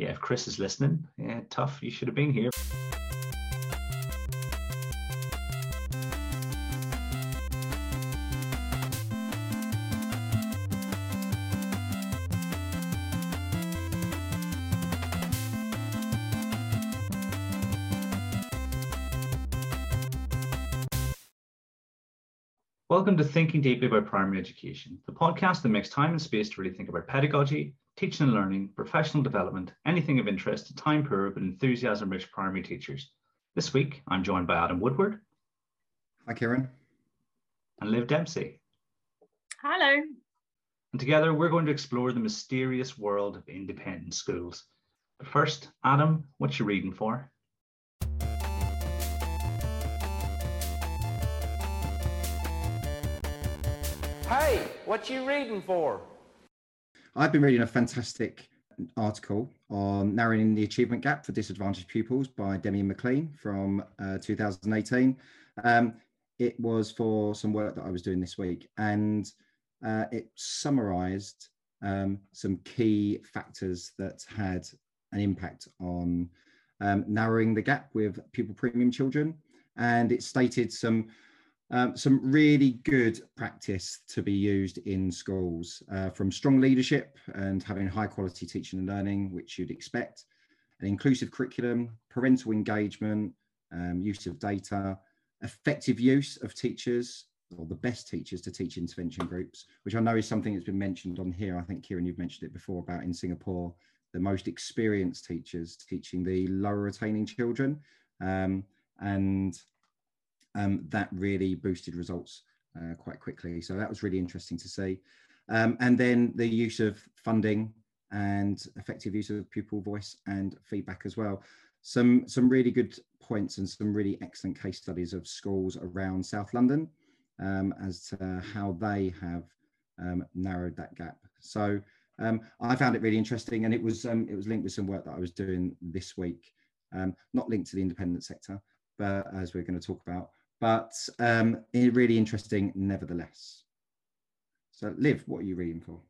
[0.00, 1.82] yeah, if Chris is listening, yeah, tough.
[1.82, 2.48] You should have been here.
[22.88, 26.62] Welcome to Thinking Deeply About Primary Education, the podcast that makes time and space to
[26.62, 31.28] really think about pedagogy, teaching and learning, professional development, anything of interest to time poor
[31.28, 33.10] but enthusiasm rich primary teachers.
[33.54, 35.20] This week, I'm joined by Adam Woodward.
[36.26, 36.70] Hi, Kieran.
[37.78, 38.58] And Liv Dempsey.
[39.62, 40.00] Hello.
[40.92, 44.64] And together, we're going to explore the mysterious world of independent schools.
[45.18, 47.30] But first, Adam, what you reading for?
[54.26, 56.00] Hey, what you reading for?
[57.16, 58.48] I've been reading a fantastic
[58.96, 65.16] article on narrowing the achievement gap for disadvantaged pupils by Demie McLean from uh, 2018.
[65.64, 65.94] Um,
[66.38, 69.28] it was for some work that I was doing this week, and
[69.84, 71.48] uh, it summarized
[71.82, 74.64] um, some key factors that had
[75.10, 76.30] an impact on
[76.80, 79.34] um, narrowing the gap with pupil premium children.
[79.76, 81.08] And it stated some
[81.70, 87.62] um, some really good practice to be used in schools uh, from strong leadership and
[87.62, 90.24] having high quality teaching and learning, which you'd expect,
[90.80, 93.32] an inclusive curriculum, parental engagement,
[93.72, 94.98] um, use of data,
[95.42, 100.16] effective use of teachers or the best teachers to teach intervention groups, which I know
[100.16, 101.58] is something that's been mentioned on here.
[101.58, 103.74] I think Kieran, you've mentioned it before about in Singapore,
[104.12, 107.80] the most experienced teachers teaching the lower retaining children.
[108.20, 108.64] Um,
[109.00, 109.58] and
[110.54, 112.42] um, that really boosted results
[112.76, 113.60] uh, quite quickly.
[113.60, 114.98] So that was really interesting to see.
[115.48, 117.72] Um, and then the use of funding
[118.12, 121.42] and effective use of pupil voice and feedback as well.
[121.82, 126.52] Some, some really good points and some really excellent case studies of schools around South
[126.52, 126.88] London
[127.40, 129.44] um, as to how they have
[129.98, 131.18] um, narrowed that gap.
[131.40, 131.80] So
[132.18, 134.86] um, I found it really interesting and it was, um, it was linked with some
[134.86, 136.52] work that I was doing this week,
[137.32, 138.60] not linked to the independent sector,
[138.98, 143.64] but as we're going to talk about, but um, really interesting nevertheless.
[144.70, 146.00] So, Liv, what are you reading for?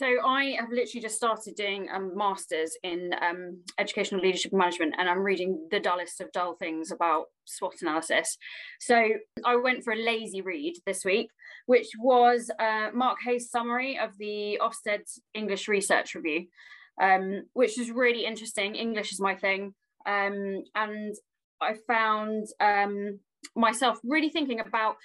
[0.00, 5.10] So I have literally just started doing a master's in um, educational leadership management, and
[5.10, 8.38] I'm reading the dullest of dull things about SWOT analysis.
[8.78, 9.08] So
[9.44, 11.28] I went for a lazy read this week,
[11.66, 15.02] which was uh, Mark Hayes' summary of the Ofsted
[15.34, 16.46] English Research Review,
[16.98, 18.76] um, which was really interesting.
[18.76, 19.74] English is my thing,
[20.06, 21.14] um, and
[21.60, 23.20] I found um,
[23.56, 24.96] myself really thinking about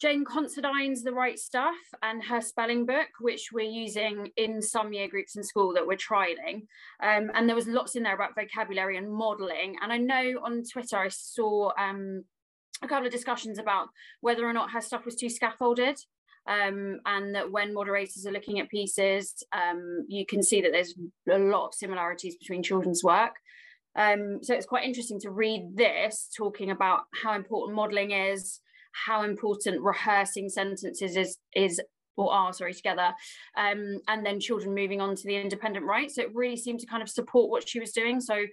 [0.00, 5.08] Jane Considine's The Write Stuff and her spelling book, which we're using in some year
[5.08, 6.62] groups in school that we're trialing.
[7.02, 9.76] Um, and there was lots in there about vocabulary and modelling.
[9.82, 12.24] And I know on Twitter I saw um,
[12.82, 13.88] a couple of discussions about
[14.22, 15.98] whether or not her stuff was too scaffolded.
[16.46, 20.94] Um, and that when moderators are looking at pieces, um, you can see that there's
[21.30, 23.34] a lot of similarities between children's work.
[23.96, 28.60] Um, so it's quite interesting to read this talking about how important modelling is,
[28.92, 31.80] how important rehearsing sentences is is
[32.16, 33.12] or are sorry together,
[33.56, 36.10] um, and then children moving on to the independent write.
[36.10, 38.20] So it really seemed to kind of support what she was doing.
[38.20, 38.44] So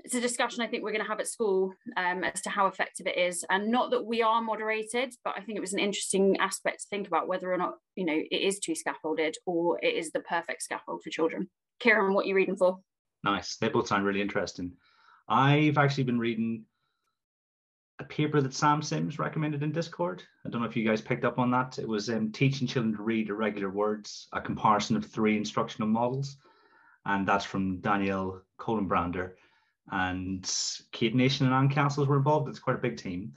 [0.00, 2.66] it's a discussion I think we're going to have at school um, as to how
[2.66, 5.78] effective it is, and not that we are moderated, but I think it was an
[5.78, 9.78] interesting aspect to think about whether or not you know it is too scaffolded or
[9.82, 11.48] it is the perfect scaffold for children.
[11.80, 12.80] Kieran, what are you reading for?
[13.26, 13.56] Nice.
[13.56, 14.70] They both sound really interesting.
[15.28, 16.64] I've actually been reading
[17.98, 20.22] a paper that Sam Sims recommended in Discord.
[20.44, 21.80] I don't know if you guys picked up on that.
[21.80, 26.36] It was um, teaching children to read irregular words, a comparison of three instructional models.
[27.04, 29.32] And that's from Danielle Colenbrander.
[29.90, 30.48] And
[30.92, 32.48] Kate Nation and Anne Castles were involved.
[32.48, 33.34] It's quite a big team.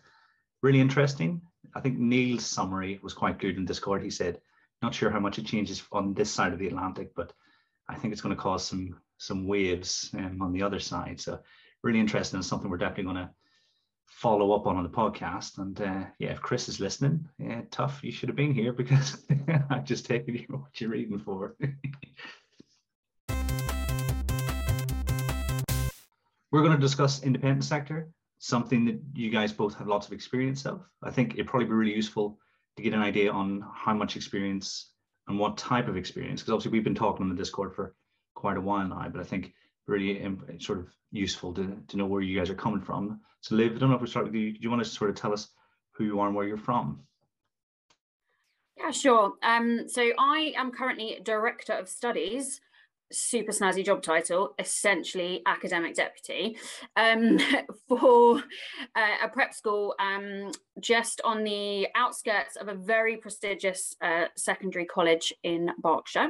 [0.62, 1.42] Really interesting.
[1.74, 4.04] I think Neil's summary was quite good in Discord.
[4.04, 4.40] He said,
[4.84, 7.34] not sure how much it changes on this side of the Atlantic, but
[7.88, 11.20] I think it's going to cause some some waves um, on the other side.
[11.20, 11.40] So
[11.84, 13.29] really interesting and something we're definitely going to
[14.08, 15.59] follow up on on the podcast.
[15.59, 17.99] And uh, yeah, if Chris is listening, yeah, tough.
[18.02, 19.23] You should have been here because
[19.70, 21.55] I've just taken you what you're reading for.
[26.52, 28.09] we're going to discuss independent sector,
[28.40, 30.82] something that you guys both have lots of experience of.
[31.03, 32.40] I think it'd probably be really useful
[32.78, 34.91] to get an idea on how much experience
[35.28, 37.94] and what type of experience, because obviously we've been talking on the Discord for
[38.40, 39.53] quite a while now, but I think
[39.86, 40.24] really
[40.59, 43.20] sort of useful to, to know where you guys are coming from.
[43.41, 44.53] So Liv, I don't know if we start with you.
[44.53, 45.50] Do you want to sort of tell us
[45.91, 47.02] who you are and where you're from?
[48.78, 49.34] Yeah, sure.
[49.44, 52.62] Um, so I am currently Director of Studies
[53.11, 56.58] super snazzy job title, essentially academic deputy,
[56.96, 57.40] um,
[57.88, 58.38] for
[58.96, 64.85] uh, a prep school um, just on the outskirts of a very prestigious uh, secondary
[64.85, 66.29] college in Berkshire.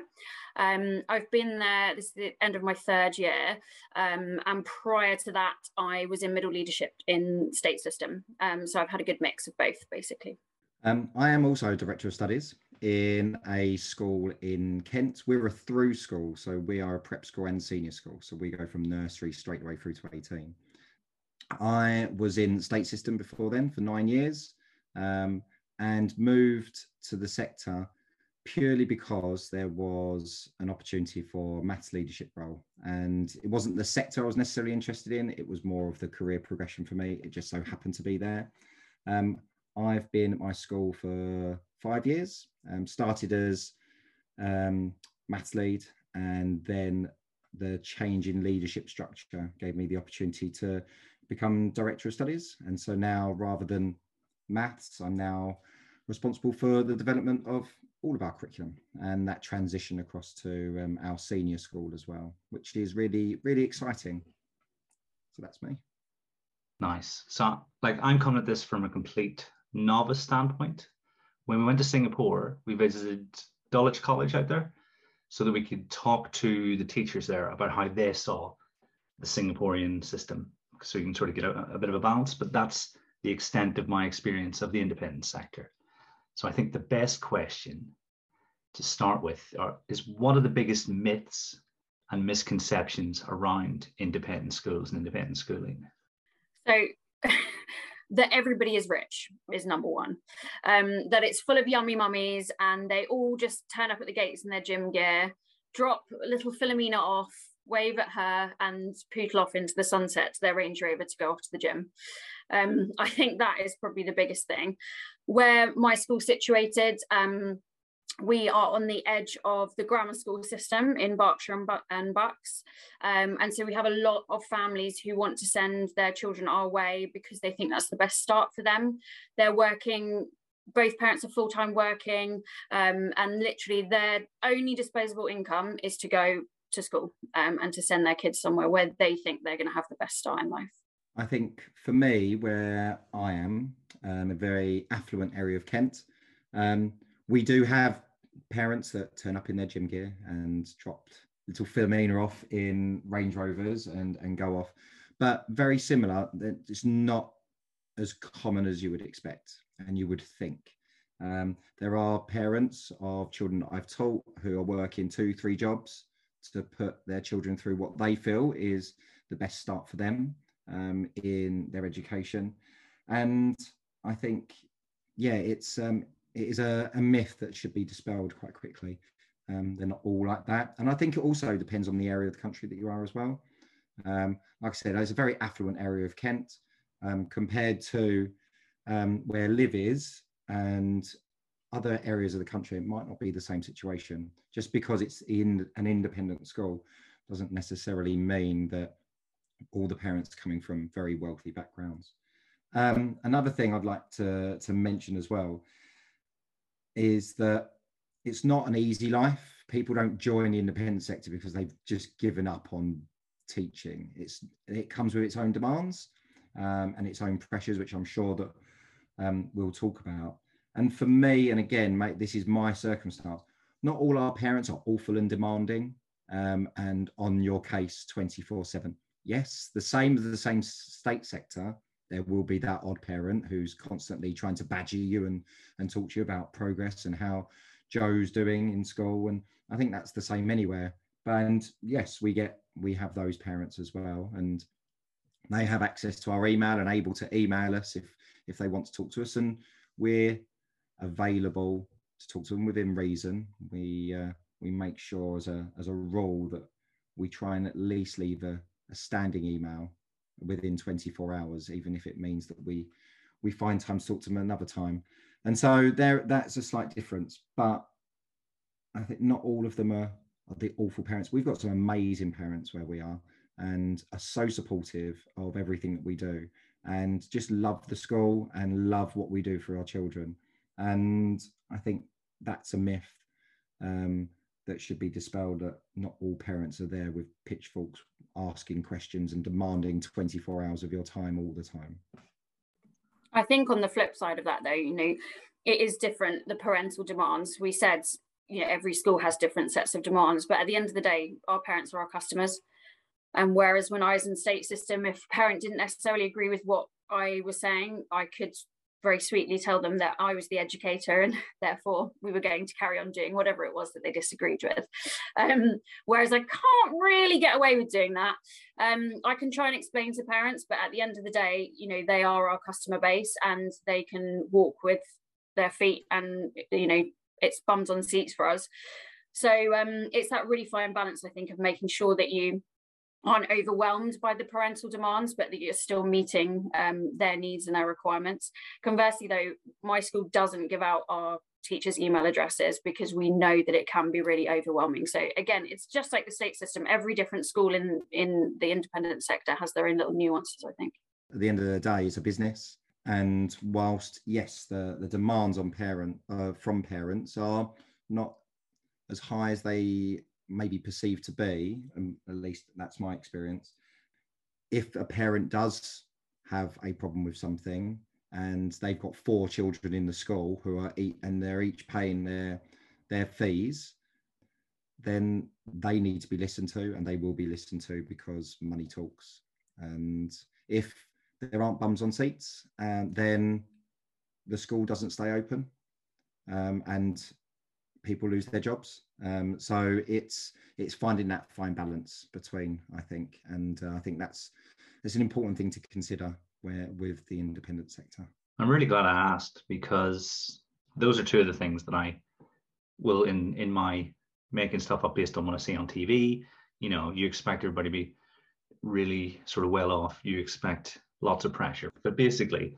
[0.56, 3.58] Um, I've been there, this is the end of my third year.
[3.96, 8.24] Um, and prior to that, I was in middle leadership in state system.
[8.40, 10.38] Um, so I've had a good mix of both, basically.
[10.84, 15.24] Um, I am also director of studies in a school in Kent.
[15.28, 18.20] We're a through school, so we are a prep school and senior school.
[18.22, 20.54] So we go from nursery straight away through to 18.
[21.60, 24.54] I was in state system before then for nine years
[24.96, 25.42] um,
[25.80, 26.78] and moved
[27.10, 27.90] to the sector
[28.46, 32.64] purely because there was an opportunity for maths leadership role.
[32.84, 36.08] And it wasn't the sector I was necessarily interested in, it was more of the
[36.08, 37.20] career progression for me.
[37.24, 38.52] It just so happened to be there.
[39.08, 39.38] Um,
[39.78, 43.74] I've been at my school for five years, um, started as
[44.42, 44.94] um,
[45.27, 45.83] maths lead,
[46.16, 47.10] and then
[47.57, 50.81] the change in leadership structure gave me the opportunity to
[51.30, 52.57] become director of studies.
[52.66, 53.95] And so now, rather than
[54.50, 55.57] maths, I'm now
[56.07, 57.68] responsible for the development of
[58.01, 62.33] all of our curriculum and that transition across to um, our senior school as well,
[62.50, 64.21] which is really, really exciting.
[65.33, 65.77] So that's me.
[66.80, 67.25] Nice.
[67.27, 70.88] So, like, I'm coming at this from a complete novice standpoint.
[71.50, 73.25] When we went to Singapore, we visited
[73.72, 74.72] Dulwich College out there
[75.30, 78.54] so that we could talk to the teachers there about how they saw
[79.18, 80.51] the Singaporean system.
[80.84, 83.31] So we can sort of get a, a bit of a balance, but that's the
[83.31, 85.72] extent of my experience of the independent sector.
[86.36, 87.95] So I think the best question
[88.75, 91.60] to start with are, is what are the biggest myths
[92.12, 95.84] and misconceptions around independent schools and independent schooling?
[96.68, 96.86] So
[98.12, 100.18] that everybody is rich is number one.
[100.64, 104.14] Um, that it's full of yummy mummies and they all just turn up at the
[104.14, 105.36] gates in their gym gear,
[105.74, 107.34] drop little Philomena off,
[107.66, 111.32] wave at her, and poodle off into the sunset to their Range Rover to go
[111.32, 111.92] off to the gym.
[112.52, 114.78] Um, I think that is probably the biggest thing.
[115.26, 117.60] Where my school's situated, um,
[118.21, 122.63] we are on the edge of the grammar school system in Berkshire and, and Bucks.
[123.01, 126.48] Um, and so we have a lot of families who want to send their children
[126.48, 129.00] our way because they think that's the best start for them.
[129.38, 130.27] They're working,
[130.74, 136.07] both parents are full time working, um, and literally their only disposable income is to
[136.07, 139.68] go to school um, and to send their kids somewhere where they think they're going
[139.68, 140.69] to have the best start in life.
[141.18, 146.04] I think for me, where I am, um, a very affluent area of Kent,
[146.54, 146.94] um,
[147.27, 148.01] we do have
[148.50, 153.36] parents that turn up in their gym gear and dropped little Philomena off in Range
[153.36, 154.74] Rovers and, and go off.
[155.20, 156.30] But very similar,
[156.68, 157.34] it's not
[157.98, 160.60] as common as you would expect and you would think.
[161.22, 166.06] Um, there are parents of children I've taught who are working two, three jobs
[166.54, 168.94] to put their children through what they feel is
[169.30, 170.36] the best start for them
[170.72, 172.54] um, in their education.
[173.10, 173.58] And
[174.06, 174.54] I think,
[175.18, 179.00] yeah, it's um, it is a, a myth that should be dispelled quite quickly.
[179.50, 180.76] Um, they're not all like that.
[180.78, 183.04] And I think it also depends on the area of the country that you are
[183.04, 183.42] as well.
[184.06, 186.58] Um, like I said, it's a very affluent area of Kent
[187.04, 188.30] um, compared to
[188.88, 191.08] um, where Liv is and
[191.74, 192.78] other areas of the country.
[192.78, 194.31] It might not be the same situation.
[194.54, 196.84] Just because it's in an independent school
[197.30, 198.96] doesn't necessarily mean that
[199.72, 202.14] all the parents coming from very wealthy backgrounds.
[202.76, 205.64] Um, another thing I'd like to, to mention as well
[206.96, 207.72] is that
[208.26, 209.42] it's not an easy life.
[209.68, 213.02] People don't join the independent sector because they've just given up on
[213.50, 214.12] teaching.
[214.16, 216.10] It's it comes with its own demands
[216.58, 218.52] um, and its own pressures, which I'm sure that
[219.19, 220.38] um, we'll talk about.
[220.76, 223.42] And for me, and again, mate, this is my circumstance.
[223.84, 225.96] Not all our parents are awful and demanding
[226.31, 228.96] um, and on your case 24 7.
[229.26, 231.76] Yes, the same as the same state sector,
[232.09, 235.44] there will be that odd parent who's constantly trying to badger you and
[235.78, 237.47] and talk to you about progress and how
[237.89, 239.30] Joe's doing in school.
[239.30, 240.94] And I think that's the same anywhere.
[241.25, 244.63] And yes, we get we have those parents as well, and
[245.49, 248.16] they have access to our email and able to email us if
[248.47, 249.57] if they want to talk to us, and
[249.97, 250.39] we're
[251.01, 251.87] available
[252.19, 253.47] to talk to them within reason.
[253.71, 256.63] We uh, we make sure as a as a rule that
[257.16, 259.92] we try and at least leave a, a standing email
[260.46, 262.88] within 24 hours, even if it means that we
[263.42, 265.04] we find time to talk to them another time.
[265.46, 267.40] And so there that's a slight difference.
[267.56, 267.86] But
[268.96, 270.12] I think not all of them are,
[270.50, 271.31] are the awful parents.
[271.31, 273.19] We've got some amazing parents where we are
[273.58, 276.48] and are so supportive of everything that we do
[276.86, 280.36] and just love the school and love what we do for our children.
[280.78, 281.42] And
[281.72, 282.04] I think
[282.42, 283.14] that's a myth.
[283.81, 284.30] Um,
[284.69, 288.00] that should be dispelled that not all parents are there with pitchforks
[288.38, 291.95] asking questions and demanding 24 hours of your time all the time.
[293.33, 295.16] I think on the flip side of that, though, you know,
[295.66, 296.48] it is different.
[296.48, 298.02] The parental demands we said,
[298.48, 301.02] you know, every school has different sets of demands, but at the end of the
[301.02, 302.59] day, our parents are our customers.
[303.36, 306.88] And whereas when I was in state system, if parent didn't necessarily agree with what
[307.12, 308.54] I was saying, I could
[309.02, 312.74] very sweetly tell them that I was the educator and therefore we were going to
[312.74, 314.86] carry on doing whatever it was that they disagreed with.
[315.38, 318.36] Um, whereas I can't really get away with doing that.
[318.82, 321.72] Um, I can try and explain to parents, but at the end of the day,
[321.78, 325.02] you know, they are our customer base and they can walk with
[325.56, 327.04] their feet and, you know,
[327.42, 328.68] it's bums on seats for us.
[329.32, 332.62] So um, it's that really fine balance, I think, of making sure that you
[333.26, 337.76] aren't overwhelmed by the parental demands, but that you're still meeting um, their needs and
[337.76, 338.52] their requirements.
[338.83, 339.52] Conversely, though,
[339.83, 344.11] my school doesn't give out our teachers' email addresses because we know that it can
[344.11, 345.06] be really overwhelming.
[345.06, 346.85] So again, it's just like the state system.
[346.88, 350.64] Every different school in in the independent sector has their own little nuances.
[350.68, 350.94] I think.
[351.33, 355.57] At the end of the day, it's a business, and whilst yes, the the demands
[355.57, 357.69] on parent uh, from parents are
[358.09, 358.35] not
[359.09, 363.74] as high as they maybe perceived to be, and at least that's my experience,
[364.72, 366.04] if a parent does
[366.50, 368.00] have a problem with something
[368.32, 372.24] and they've got four children in the school who are eat and they're each paying
[372.24, 372.62] their
[373.10, 373.96] their fees,
[375.00, 378.86] then they need to be listened to and they will be listened to because money
[378.86, 379.42] talks.
[379.80, 380.32] And
[380.68, 380.94] if
[381.42, 383.64] there aren't bums on seats, and then
[384.46, 385.66] the school doesn't stay open.
[386.52, 387.24] Um, and
[388.04, 389.02] people lose their jobs.
[389.24, 394.20] Um, so it's it's finding that fine balance between, I think, and uh, I think
[394.20, 394.52] that's
[395.04, 398.28] that's an important thing to consider where with the independent sector.
[398.60, 400.62] I'm really glad I asked because
[400.96, 402.20] those are two of the things that I
[403.00, 404.12] will in in my
[404.52, 406.44] making stuff up based on what I see on TV.
[406.80, 408.14] You know, you expect everybody to be
[408.82, 410.20] really sort of well off.
[410.24, 412.76] You expect lots of pressure, but basically,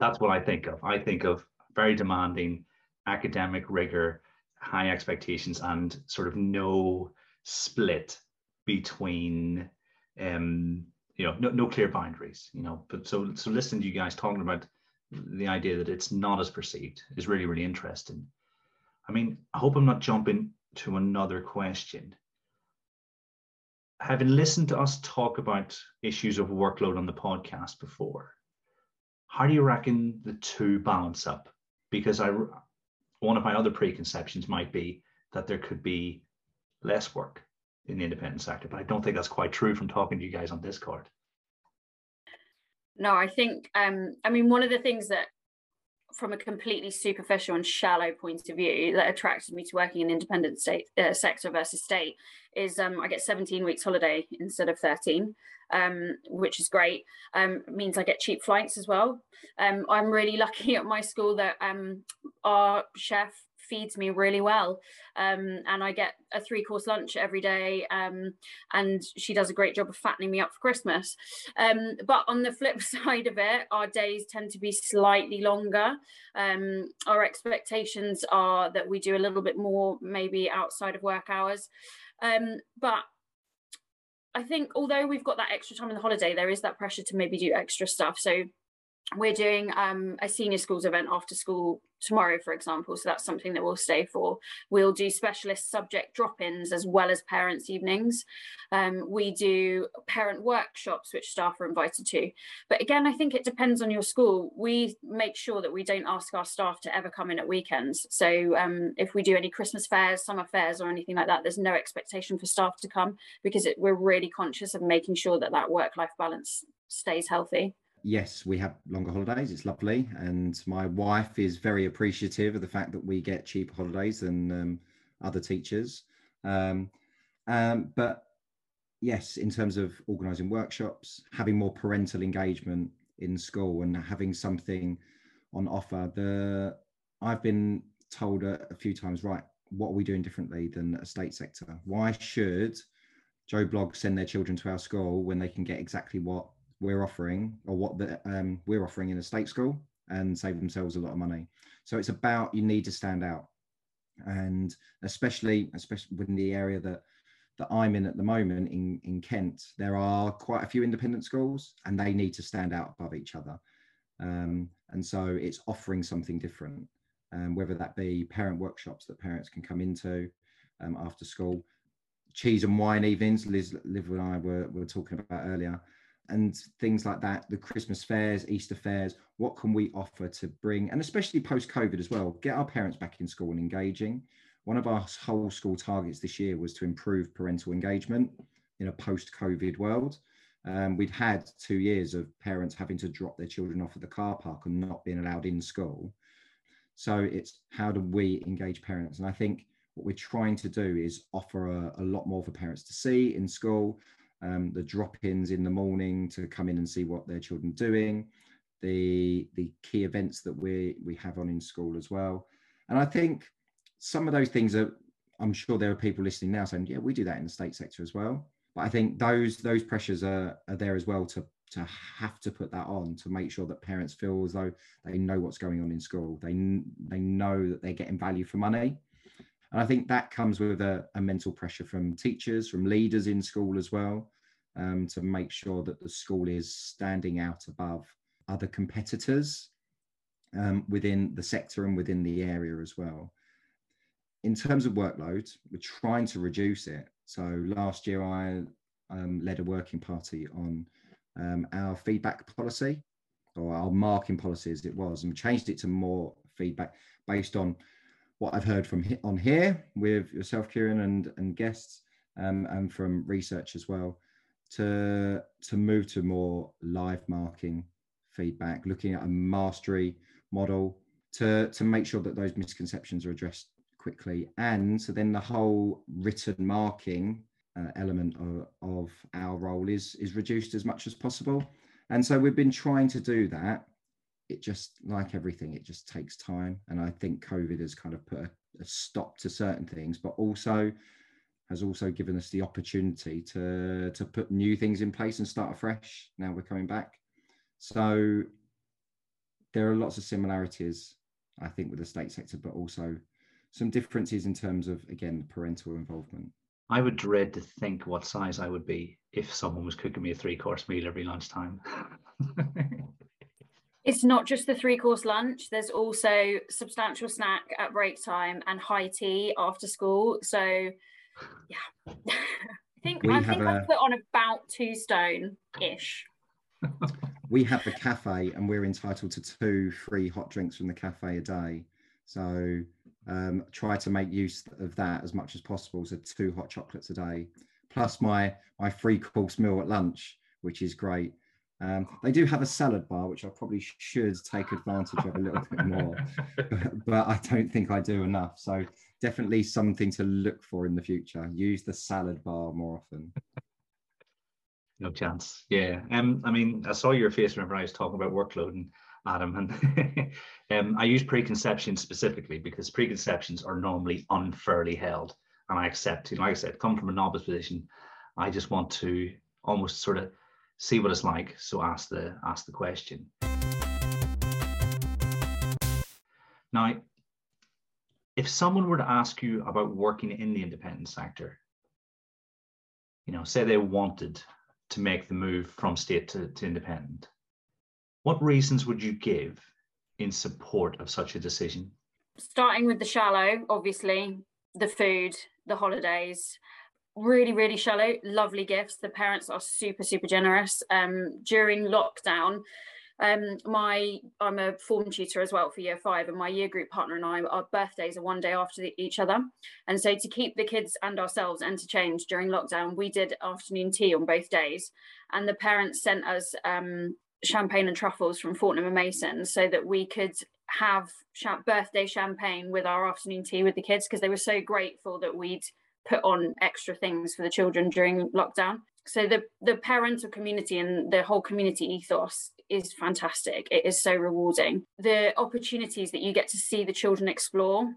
[0.00, 0.82] that's what I think of.
[0.82, 2.64] I think of very demanding
[3.06, 4.22] academic rigor
[4.60, 7.10] high expectations and sort of no
[7.44, 8.18] split
[8.64, 9.68] between
[10.20, 10.84] um
[11.16, 12.84] you know no, no clear boundaries you know.
[12.88, 14.66] But so so listening to you guys talking about
[15.12, 18.26] the idea that it's not as perceived is really really interesting.
[19.08, 22.14] I mean i hope i'm not jumping to another question.
[24.00, 28.36] Having listened to us talk about issues of workload on the podcast before
[29.36, 31.50] how do you reckon the two balance up?
[31.90, 32.30] Because i
[33.26, 35.02] one of my other preconceptions might be
[35.32, 36.22] that there could be
[36.82, 37.42] less work
[37.86, 40.30] in the independent sector, but I don't think that's quite true from talking to you
[40.30, 41.08] guys on Discord.
[42.96, 45.26] No, I think, um, I mean, one of the things that
[46.16, 50.10] from a completely superficial and shallow point of view that attracted me to working in
[50.10, 52.16] independent state uh, sector versus state
[52.54, 55.34] is um, I get 17 weeks holiday instead of 13,
[55.72, 57.04] um, which is great.
[57.34, 59.20] Um, means I get cheap flights as well.
[59.58, 62.02] Um, I'm really lucky at my school that um,
[62.44, 63.32] our chef
[63.68, 64.80] feeds me really well.
[65.16, 68.34] Um, and i get a three course lunch every day um,
[68.72, 71.16] and she does a great job of fattening me up for christmas.
[71.58, 75.94] Um, but on the flip side of it our days tend to be slightly longer.
[76.34, 81.28] Um, our expectations are that we do a little bit more maybe outside of work
[81.30, 81.68] hours.
[82.22, 83.04] Um, but
[84.34, 87.02] I think although we've got that extra time in the holiday, there is that pressure
[87.06, 88.16] to maybe do extra stuff.
[88.18, 88.44] So
[89.14, 92.96] we're doing um, a senior schools event after school tomorrow, for example.
[92.96, 94.38] So that's something that we'll stay for.
[94.68, 98.24] We'll do specialist subject drop ins as well as parents' evenings.
[98.72, 102.30] Um, we do parent workshops, which staff are invited to.
[102.68, 104.52] But again, I think it depends on your school.
[104.56, 108.06] We make sure that we don't ask our staff to ever come in at weekends.
[108.10, 111.58] So um, if we do any Christmas fairs, summer fairs, or anything like that, there's
[111.58, 115.52] no expectation for staff to come because it, we're really conscious of making sure that
[115.52, 117.74] that work life balance stays healthy
[118.06, 119.50] yes, we have longer holidays.
[119.50, 123.74] It's lovely, and my wife is very appreciative of the fact that we get cheaper
[123.74, 124.80] holidays than um,
[125.22, 126.04] other teachers.
[126.44, 126.88] Um,
[127.48, 128.22] um, but
[129.00, 134.96] yes, in terms of organising workshops, having more parental engagement in school, and having something
[135.52, 136.12] on offer.
[136.14, 136.76] The
[137.20, 139.42] I've been told a, a few times, right?
[139.70, 141.80] What are we doing differently than a state sector?
[141.84, 142.78] Why should
[143.48, 146.46] Joe Bloggs send their children to our school when they can get exactly what
[146.80, 150.96] we're offering or what the, um, we're offering in a state school and save themselves
[150.96, 151.46] a lot of money.
[151.84, 153.46] So it's about you need to stand out,
[154.26, 157.02] and especially especially within the area that
[157.58, 161.24] that I'm in at the moment in in Kent, there are quite a few independent
[161.24, 163.58] schools, and they need to stand out above each other.
[164.20, 166.86] Um, and so it's offering something different,
[167.32, 170.30] um, whether that be parent workshops that parents can come into,
[170.80, 171.64] um, after school.
[172.32, 175.80] Cheese and wine evenings, Liz, Liv and I were, were talking about earlier,
[176.28, 177.46] and things like that.
[177.50, 179.16] The Christmas fairs, Easter fairs.
[179.36, 182.96] What can we offer to bring, and especially post COVID as well, get our parents
[182.96, 184.22] back in school and engaging.
[184.64, 188.30] One of our whole school targets this year was to improve parental engagement
[188.80, 190.18] in a post COVID world.
[190.64, 194.08] Um, we'd had two years of parents having to drop their children off at the
[194.08, 196.12] car park and not being allowed in school.
[196.96, 199.18] So it's how do we engage parents?
[199.18, 202.50] And I think what we're trying to do is offer a, a lot more for
[202.50, 204.00] parents to see in school,
[204.42, 208.26] um, the drop-ins in the morning to come in and see what their children doing,
[208.82, 212.46] the the key events that we we have on in school as well.
[212.88, 213.46] And I think
[213.98, 214.96] some of those things are.
[215.38, 217.74] I'm sure there are people listening now saying, "Yeah, we do that in the state
[217.74, 221.44] sector as well." But I think those those pressures are, are there as well to
[221.70, 221.84] to
[222.18, 224.72] have to put that on to make sure that parents feel as though
[225.04, 226.38] they know what's going on in school.
[226.42, 226.52] They
[227.08, 228.98] they know that they're getting value for money,
[229.72, 233.42] and I think that comes with a, a mental pressure from teachers, from leaders in
[233.42, 234.30] school as well,
[234.76, 238.06] um, to make sure that the school is standing out above
[238.48, 239.70] other competitors
[240.56, 243.32] um, within the sector and within the area as well.
[244.44, 247.42] In terms of workload, we're trying to reduce it so
[247.76, 248.62] last year I
[249.10, 250.86] um, led a working party on
[251.38, 253.02] um, our feedback policy
[253.56, 256.94] or our marking policy as it was and changed it to more feedback
[257.26, 257.74] based on
[258.38, 262.02] what I've heard from on here with yourself, Kieran, and, and guests
[262.38, 264.18] um, and from research as well
[264.72, 267.84] to, to move to more live marking
[268.32, 270.16] feedback, looking at a mastery
[270.52, 270.98] model
[271.32, 274.48] to, to make sure that those misconceptions are addressed quickly.
[274.58, 277.42] And so then the whole written marking
[277.78, 281.64] uh, element of, of our role is, is reduced as much as possible.
[282.10, 283.86] And so we've been trying to do that.
[284.48, 286.78] It just, like everything, it just takes time.
[286.88, 288.50] And I think COVID has kind of put a,
[288.80, 290.92] a stop to certain things, but also
[291.68, 295.74] has also given us the opportunity to to put new things in place and start
[295.74, 296.30] afresh.
[296.38, 297.14] Now we're coming back,
[297.78, 298.44] so
[299.74, 301.16] there are lots of similarities,
[301.60, 303.16] I think, with the state sector, but also
[303.76, 306.48] some differences in terms of again parental involvement
[306.88, 310.30] i would dread to think what size i would be if someone was cooking me
[310.30, 311.78] a three course meal every lunchtime
[314.06, 318.80] it's not just the three course lunch there's also substantial snack at break time and
[318.80, 320.60] high tea after school so
[321.68, 321.76] yeah
[322.08, 323.66] i think we i think a...
[323.66, 326.24] i put on about two stone ish
[327.50, 331.38] we have the cafe and we're entitled to two free hot drinks from the cafe
[331.38, 331.84] a day
[332.24, 332.82] so
[333.28, 336.04] um, try to make use of that as much as possible.
[336.04, 337.48] So two hot chocolates a day,
[337.90, 341.32] plus my my free course meal at lunch, which is great.
[341.82, 345.38] Um, they do have a salad bar, which I probably should take advantage of a
[345.38, 346.16] little bit more,
[346.56, 346.68] but,
[347.06, 348.58] but, I don't think I do enough.
[348.58, 348.82] So
[349.20, 351.50] definitely something to look for in the future.
[351.52, 353.32] Use the salad bar more often.
[355.00, 355.66] No chance.
[355.68, 356.00] Yeah.
[356.10, 358.86] Um, I mean, I saw your face whenever I was talking about workload, and
[359.26, 359.56] Adam.
[359.56, 360.32] And
[360.70, 365.34] um, I use preconceptions specifically because preconceptions are normally unfairly held.
[365.68, 367.86] And I accept, you know, like I said, come from a novice position.
[368.38, 369.32] I just want to
[369.64, 370.30] almost sort of
[370.78, 371.56] see what it's like.
[371.58, 373.26] So ask the ask the question.
[376.72, 376.96] Now,
[378.36, 381.58] if someone were to ask you about working in the independent sector,
[383.24, 384.42] you know, say they wanted
[384.90, 387.28] to make the move from state to, to independent,
[388.24, 389.58] what reasons would you give
[390.18, 391.90] in support of such a decision?
[392.38, 394.38] Starting with the shallow, obviously,
[394.74, 395.34] the food,
[395.66, 396.58] the holidays,
[397.16, 398.96] really, really shallow, lovely gifts.
[398.96, 400.82] The parents are super, super generous.
[400.90, 402.60] Um, during lockdown,
[403.18, 406.90] um, my I'm a form tutor as well for year five, and my year group
[406.90, 409.38] partner and I, our birthdays are one day after the, each other.
[409.88, 414.14] And so to keep the kids and ourselves entertained during lockdown, we did afternoon tea
[414.14, 414.92] on both days.
[415.32, 419.86] And the parents sent us um, champagne and truffles from Fortnum and Mason so that
[419.86, 420.34] we could
[420.68, 421.08] have
[421.64, 425.34] birthday champagne with our afternoon tea with the kids because they were so grateful that
[425.34, 425.62] we'd
[426.08, 428.78] put on extra things for the children during lockdown.
[429.06, 433.68] So the the parental community and the whole community ethos is fantastic.
[433.70, 434.82] It is so rewarding.
[434.98, 437.88] The opportunities that you get to see the children explore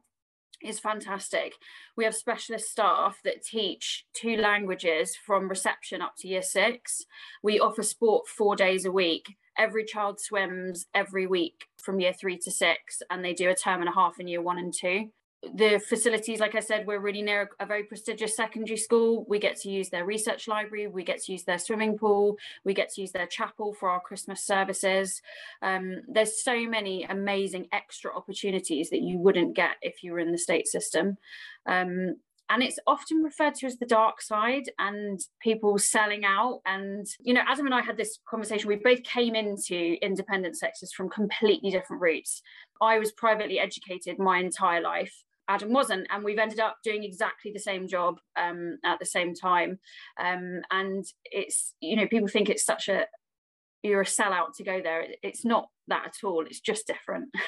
[0.62, 1.54] is fantastic.
[1.96, 7.06] We have specialist staff that teach two languages from reception up to year six.
[7.42, 9.36] We offer sport four days a week.
[9.58, 13.80] Every child swims every week from year three to six, and they do a term
[13.82, 15.10] and a half in year one and two
[15.42, 19.26] the facilities, like I said, we're really near a very prestigious secondary school.
[19.30, 22.74] We get to use their research library, we get to use their swimming pool, we
[22.74, 25.22] get to use their chapel for our Christmas services.
[25.62, 30.32] Um, there's so many amazing extra opportunities that you wouldn't get if you were in
[30.32, 31.18] the state system.
[31.66, 32.16] Um,
[32.50, 37.32] and it's often referred to as the dark side and people selling out and you
[37.32, 41.70] know adam and i had this conversation we both came into independent sectors from completely
[41.70, 42.42] different routes
[42.82, 47.52] i was privately educated my entire life adam wasn't and we've ended up doing exactly
[47.52, 49.80] the same job um, at the same time.
[50.18, 53.06] Um, and it's you know people think it's such a
[53.84, 55.08] you're a sellout to go there.
[55.24, 56.46] It's not that at all.
[56.46, 57.30] It's just different.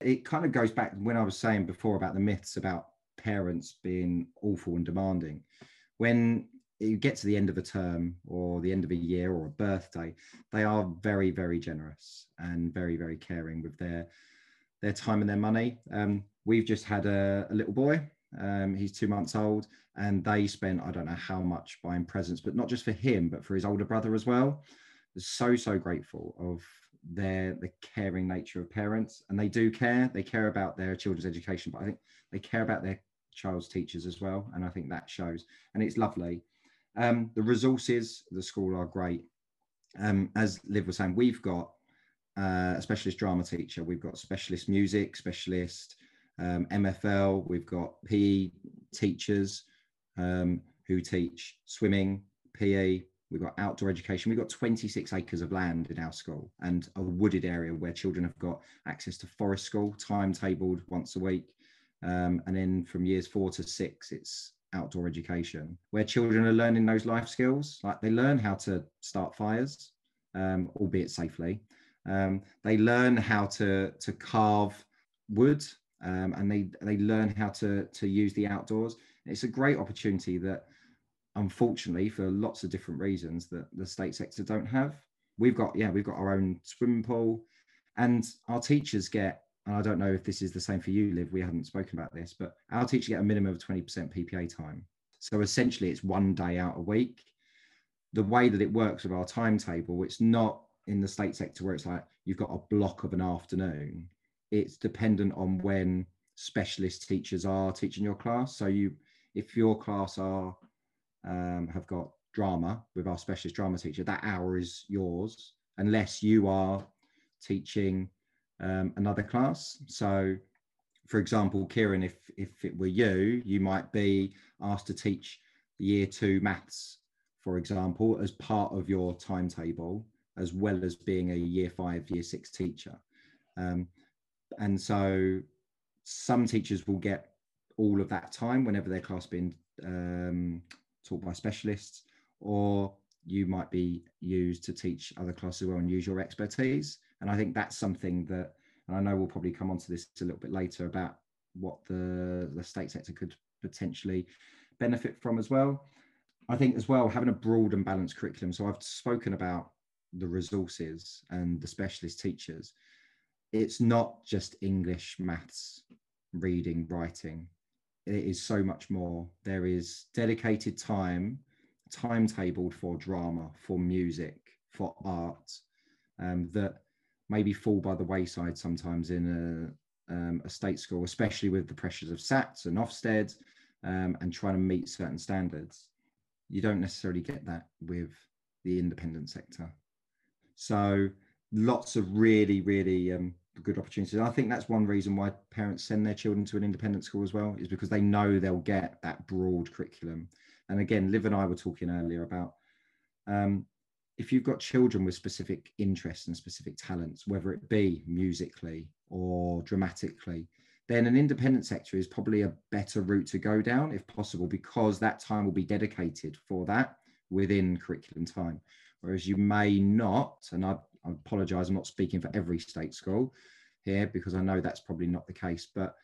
[0.00, 3.76] It kind of goes back when i was saying before about the myths about parents
[3.82, 5.40] being awful and demanding.
[5.98, 6.48] When
[6.80, 9.46] you get to the end of a term or the end of a year or
[9.46, 10.14] a birthday,
[10.52, 14.08] they are very, very generous and very, very caring with their
[14.84, 15.78] their time and their money.
[15.92, 18.02] Um, we've just had a, a little boy.
[18.38, 19.66] Um, he's two months old,
[19.96, 23.30] and they spent I don't know how much buying presents, but not just for him,
[23.30, 24.62] but for his older brother as well.
[25.16, 26.62] So so grateful of
[27.02, 30.10] their the caring nature of parents, and they do care.
[30.12, 31.98] They care about their children's education, but I think
[32.30, 33.00] they care about their
[33.32, 34.50] child's teachers as well.
[34.54, 36.42] And I think that shows, and it's lovely.
[36.96, 39.22] Um, the resources the school are great.
[39.98, 41.70] Um, as Liv was saying, we've got
[42.38, 45.96] uh, a specialist drama teacher, we've got specialist music, specialist
[46.38, 48.50] um, MFL, we've got PE
[48.92, 49.64] teachers
[50.18, 52.22] um, who teach swimming,
[52.54, 54.30] PE, we've got outdoor education.
[54.30, 58.24] We've got 26 acres of land in our school and a wooded area where children
[58.24, 61.48] have got access to forest school, timetabled once a week.
[62.04, 66.86] Um, and then from years four to six, it's outdoor education where children are learning
[66.86, 67.80] those life skills.
[67.82, 69.92] Like they learn how to start fires,
[70.34, 71.60] um, albeit safely.
[72.08, 74.84] Um, they learn how to to carve
[75.28, 75.64] wood,
[76.04, 78.96] um, and they they learn how to to use the outdoors.
[79.26, 80.66] It's a great opportunity that,
[81.36, 84.96] unfortunately, for lots of different reasons, that the state sector don't have.
[85.38, 87.44] We've got yeah, we've got our own swimming pool,
[87.96, 91.14] and our teachers get and I don't know if this is the same for you,
[91.14, 91.32] Liv.
[91.32, 94.84] We haven't spoken about this, but our teachers get a minimum of 20% PPA time.
[95.20, 97.22] So essentially, it's one day out a week.
[98.12, 101.74] The way that it works with our timetable, it's not in the state sector where
[101.74, 104.06] it's like you've got a block of an afternoon.
[104.50, 108.56] It's dependent on when specialist teachers are teaching your class.
[108.56, 108.92] So you,
[109.34, 110.54] if your class are
[111.26, 116.48] um, have got drama with our specialist drama teacher, that hour is yours, unless you
[116.48, 116.84] are
[117.42, 118.08] teaching
[118.60, 119.82] um, another class.
[119.86, 120.36] So,
[121.06, 125.40] for example, Kieran, if if it were you, you might be asked to teach
[125.78, 126.98] year two maths,
[127.40, 130.06] for example, as part of your timetable,
[130.38, 132.98] as well as being a year five, year six teacher.
[133.56, 133.88] Um,
[134.58, 135.40] and so,
[136.04, 137.30] some teachers will get
[137.76, 140.62] all of that time whenever their class being um,
[141.06, 142.02] taught by specialists,
[142.40, 142.92] or
[143.26, 146.98] you might be used to teach other classes as well and use your expertise.
[147.20, 148.52] And I think that's something that,
[148.88, 151.16] and I know we'll probably come onto this a little bit later about
[151.54, 154.26] what the, the state sector could potentially
[154.78, 155.86] benefit from as well.
[156.48, 158.52] I think as well, having a broad and balanced curriculum.
[158.52, 159.70] So I've spoken about
[160.18, 162.72] the resources and the specialist teachers.
[163.52, 165.82] It's not just English, maths,
[166.32, 167.46] reading, writing.
[168.06, 169.26] It is so much more.
[169.44, 171.38] There is dedicated time,
[171.90, 175.60] timetabled for drama, for music, for art,
[176.20, 176.82] um, that
[177.28, 179.72] maybe fall by the wayside sometimes in
[180.08, 183.34] a, um, a state school, especially with the pressures of SATs and Ofsted
[183.84, 185.86] um, and trying to meet certain standards.
[186.50, 188.10] You don't necessarily get that with
[188.64, 189.70] the independent sector.
[190.54, 191.08] So
[191.52, 194.18] lots of really, really um, good opportunities.
[194.18, 197.32] I think that's one reason why parents send their children to an independent school as
[197.32, 200.28] well, is because they know they'll get that broad curriculum.
[200.68, 202.54] And again, Liv and I were talking earlier about
[203.26, 203.66] um,
[204.16, 209.62] if you've got children with specific interests and specific talents, whether it be musically or
[209.62, 210.46] dramatically,
[210.88, 214.98] then an independent sector is probably a better route to go down if possible, because
[214.98, 216.96] that time will be dedicated for that
[217.30, 218.60] within curriculum time.
[219.04, 223.34] Whereas you may not, and I, I apologize, I'm not speaking for every state school
[223.84, 225.96] here because I know that's probably not the case, but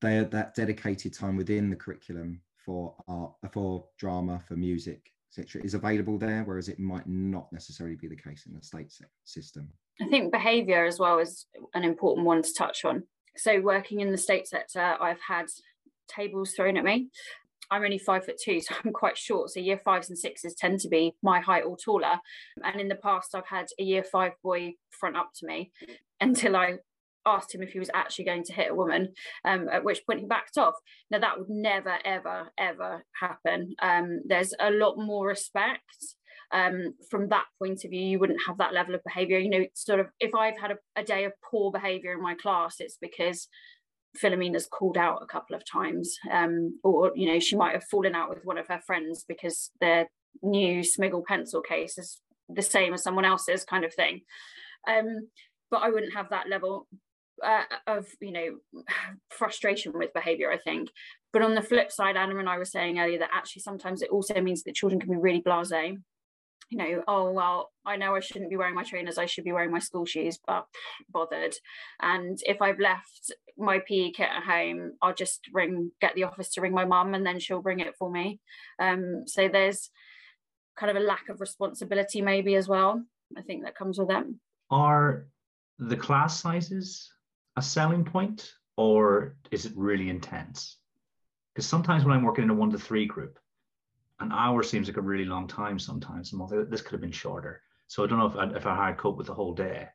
[0.00, 5.74] they're that dedicated time within the curriculum for art, for drama, for music, etc., is
[5.74, 8.90] available there, whereas it might not necessarily be the case in the state
[9.24, 9.68] system.
[10.00, 13.02] I think behaviour as well is an important one to touch on.
[13.36, 15.46] So, working in the state sector, I've had
[16.08, 17.10] tables thrown at me.
[17.70, 19.50] I'm only five foot two, so I'm quite short.
[19.50, 22.18] So, year fives and sixes tend to be my height or taller.
[22.62, 25.72] And in the past, I've had a year five boy front up to me
[26.20, 26.78] until I
[27.26, 29.12] asked him if he was actually going to hit a woman,
[29.44, 30.74] um, at which point he backed off.
[31.10, 33.74] Now, that would never, ever, ever happen.
[33.80, 36.16] Um, there's a lot more respect.
[36.52, 39.38] Um, from that point of view, you wouldn't have that level of behavior.
[39.38, 42.34] You know, sort of if I've had a, a day of poor behavior in my
[42.34, 43.46] class, it's because
[44.16, 48.14] Philomena's called out a couple of times, um, or you know, she might have fallen
[48.14, 50.08] out with one of her friends because their
[50.42, 54.20] new Smiggle pencil case is the same as someone else's kind of thing.
[54.88, 55.28] Um,
[55.70, 56.88] but I wouldn't have that level
[57.44, 58.82] uh, of you know
[59.30, 60.50] frustration with behavior.
[60.50, 60.90] I think.
[61.32, 64.10] But on the flip side, Anna and I were saying earlier that actually sometimes it
[64.10, 65.98] also means that children can be really blasé
[66.70, 69.52] you know, oh, well, I know I shouldn't be wearing my trainers, I should be
[69.52, 70.66] wearing my school shoes, but
[71.10, 71.54] bothered.
[72.00, 76.50] And if I've left my PE kit at home, I'll just ring, get the office
[76.50, 78.40] to ring my mum and then she'll bring it for me.
[78.78, 79.90] Um, so there's
[80.78, 83.04] kind of a lack of responsibility, maybe as well.
[83.36, 84.40] I think that comes with them.
[84.70, 85.26] Are
[85.78, 87.10] the class sizes
[87.56, 90.78] a selling point or is it really intense?
[91.52, 93.38] Because sometimes when I'm working in a one to three group,
[94.20, 96.32] an hour seems like a really long time sometimes.
[96.32, 97.62] and This could have been shorter.
[97.86, 99.88] So I don't know if I, if I had cope with the whole day.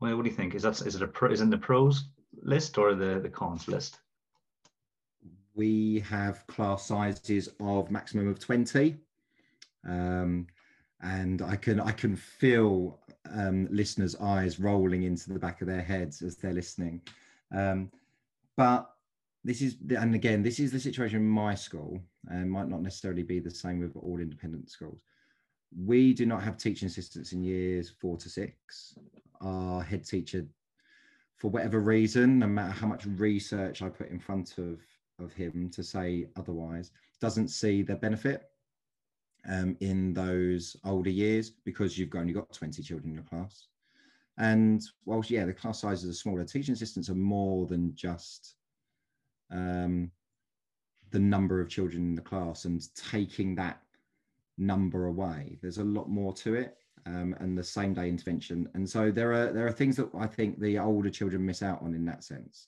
[0.00, 0.54] Well, what do you think?
[0.54, 2.04] Is that is it a pro, is in the pros
[2.42, 3.98] list or the the cons list?
[5.54, 8.96] We have class sizes of maximum of twenty,
[9.86, 10.46] um,
[11.02, 15.82] and I can I can feel um, listeners' eyes rolling into the back of their
[15.82, 17.02] heads as they're listening.
[17.52, 17.90] Um,
[18.56, 18.90] but
[19.42, 23.22] this is and again this is the situation in my school and might not necessarily
[23.22, 25.02] be the same with all independent schools.
[25.84, 28.98] We do not have teaching assistants in years four to six.
[29.40, 30.46] Our head teacher
[31.36, 34.78] for whatever reason no matter how much research i put in front of
[35.18, 38.50] of him to say otherwise doesn't see the benefit
[39.48, 43.66] um, in those older years because you've only got 20 children in the class.
[44.38, 48.56] And whilst yeah the class sizes are smaller teaching assistants are more than just
[49.50, 50.10] um,
[51.10, 53.80] the number of children in the class and taking that
[54.58, 55.58] number away.
[55.60, 56.76] There's a lot more to it.
[57.06, 58.68] Um, and the same day intervention.
[58.74, 61.80] And so there are there are things that I think the older children miss out
[61.80, 62.66] on in that sense.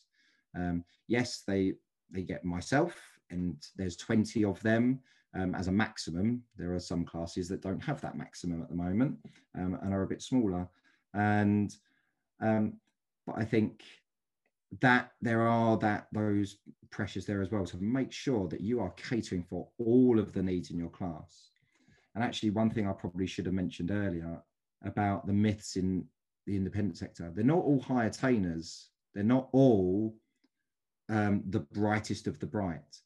[0.57, 1.75] Um, yes, they
[2.11, 2.97] they get myself,
[3.31, 5.01] and there's 20 of them
[5.35, 6.42] um, as a maximum.
[6.57, 9.18] There are some classes that don't have that maximum at the moment
[9.55, 10.66] um, and are a bit smaller.
[11.12, 11.75] And
[12.40, 12.75] um,
[13.27, 13.83] but I think
[14.81, 16.59] that there are that those
[16.91, 17.65] pressures there as well.
[17.67, 21.51] To make sure that you are catering for all of the needs in your class.
[22.15, 24.43] And actually one thing i probably should have mentioned earlier
[24.85, 26.05] about the myths in
[26.47, 28.89] the independent sector they're not all high attainers.
[29.15, 30.15] They're not all
[31.09, 32.99] um, the brightest of the bright.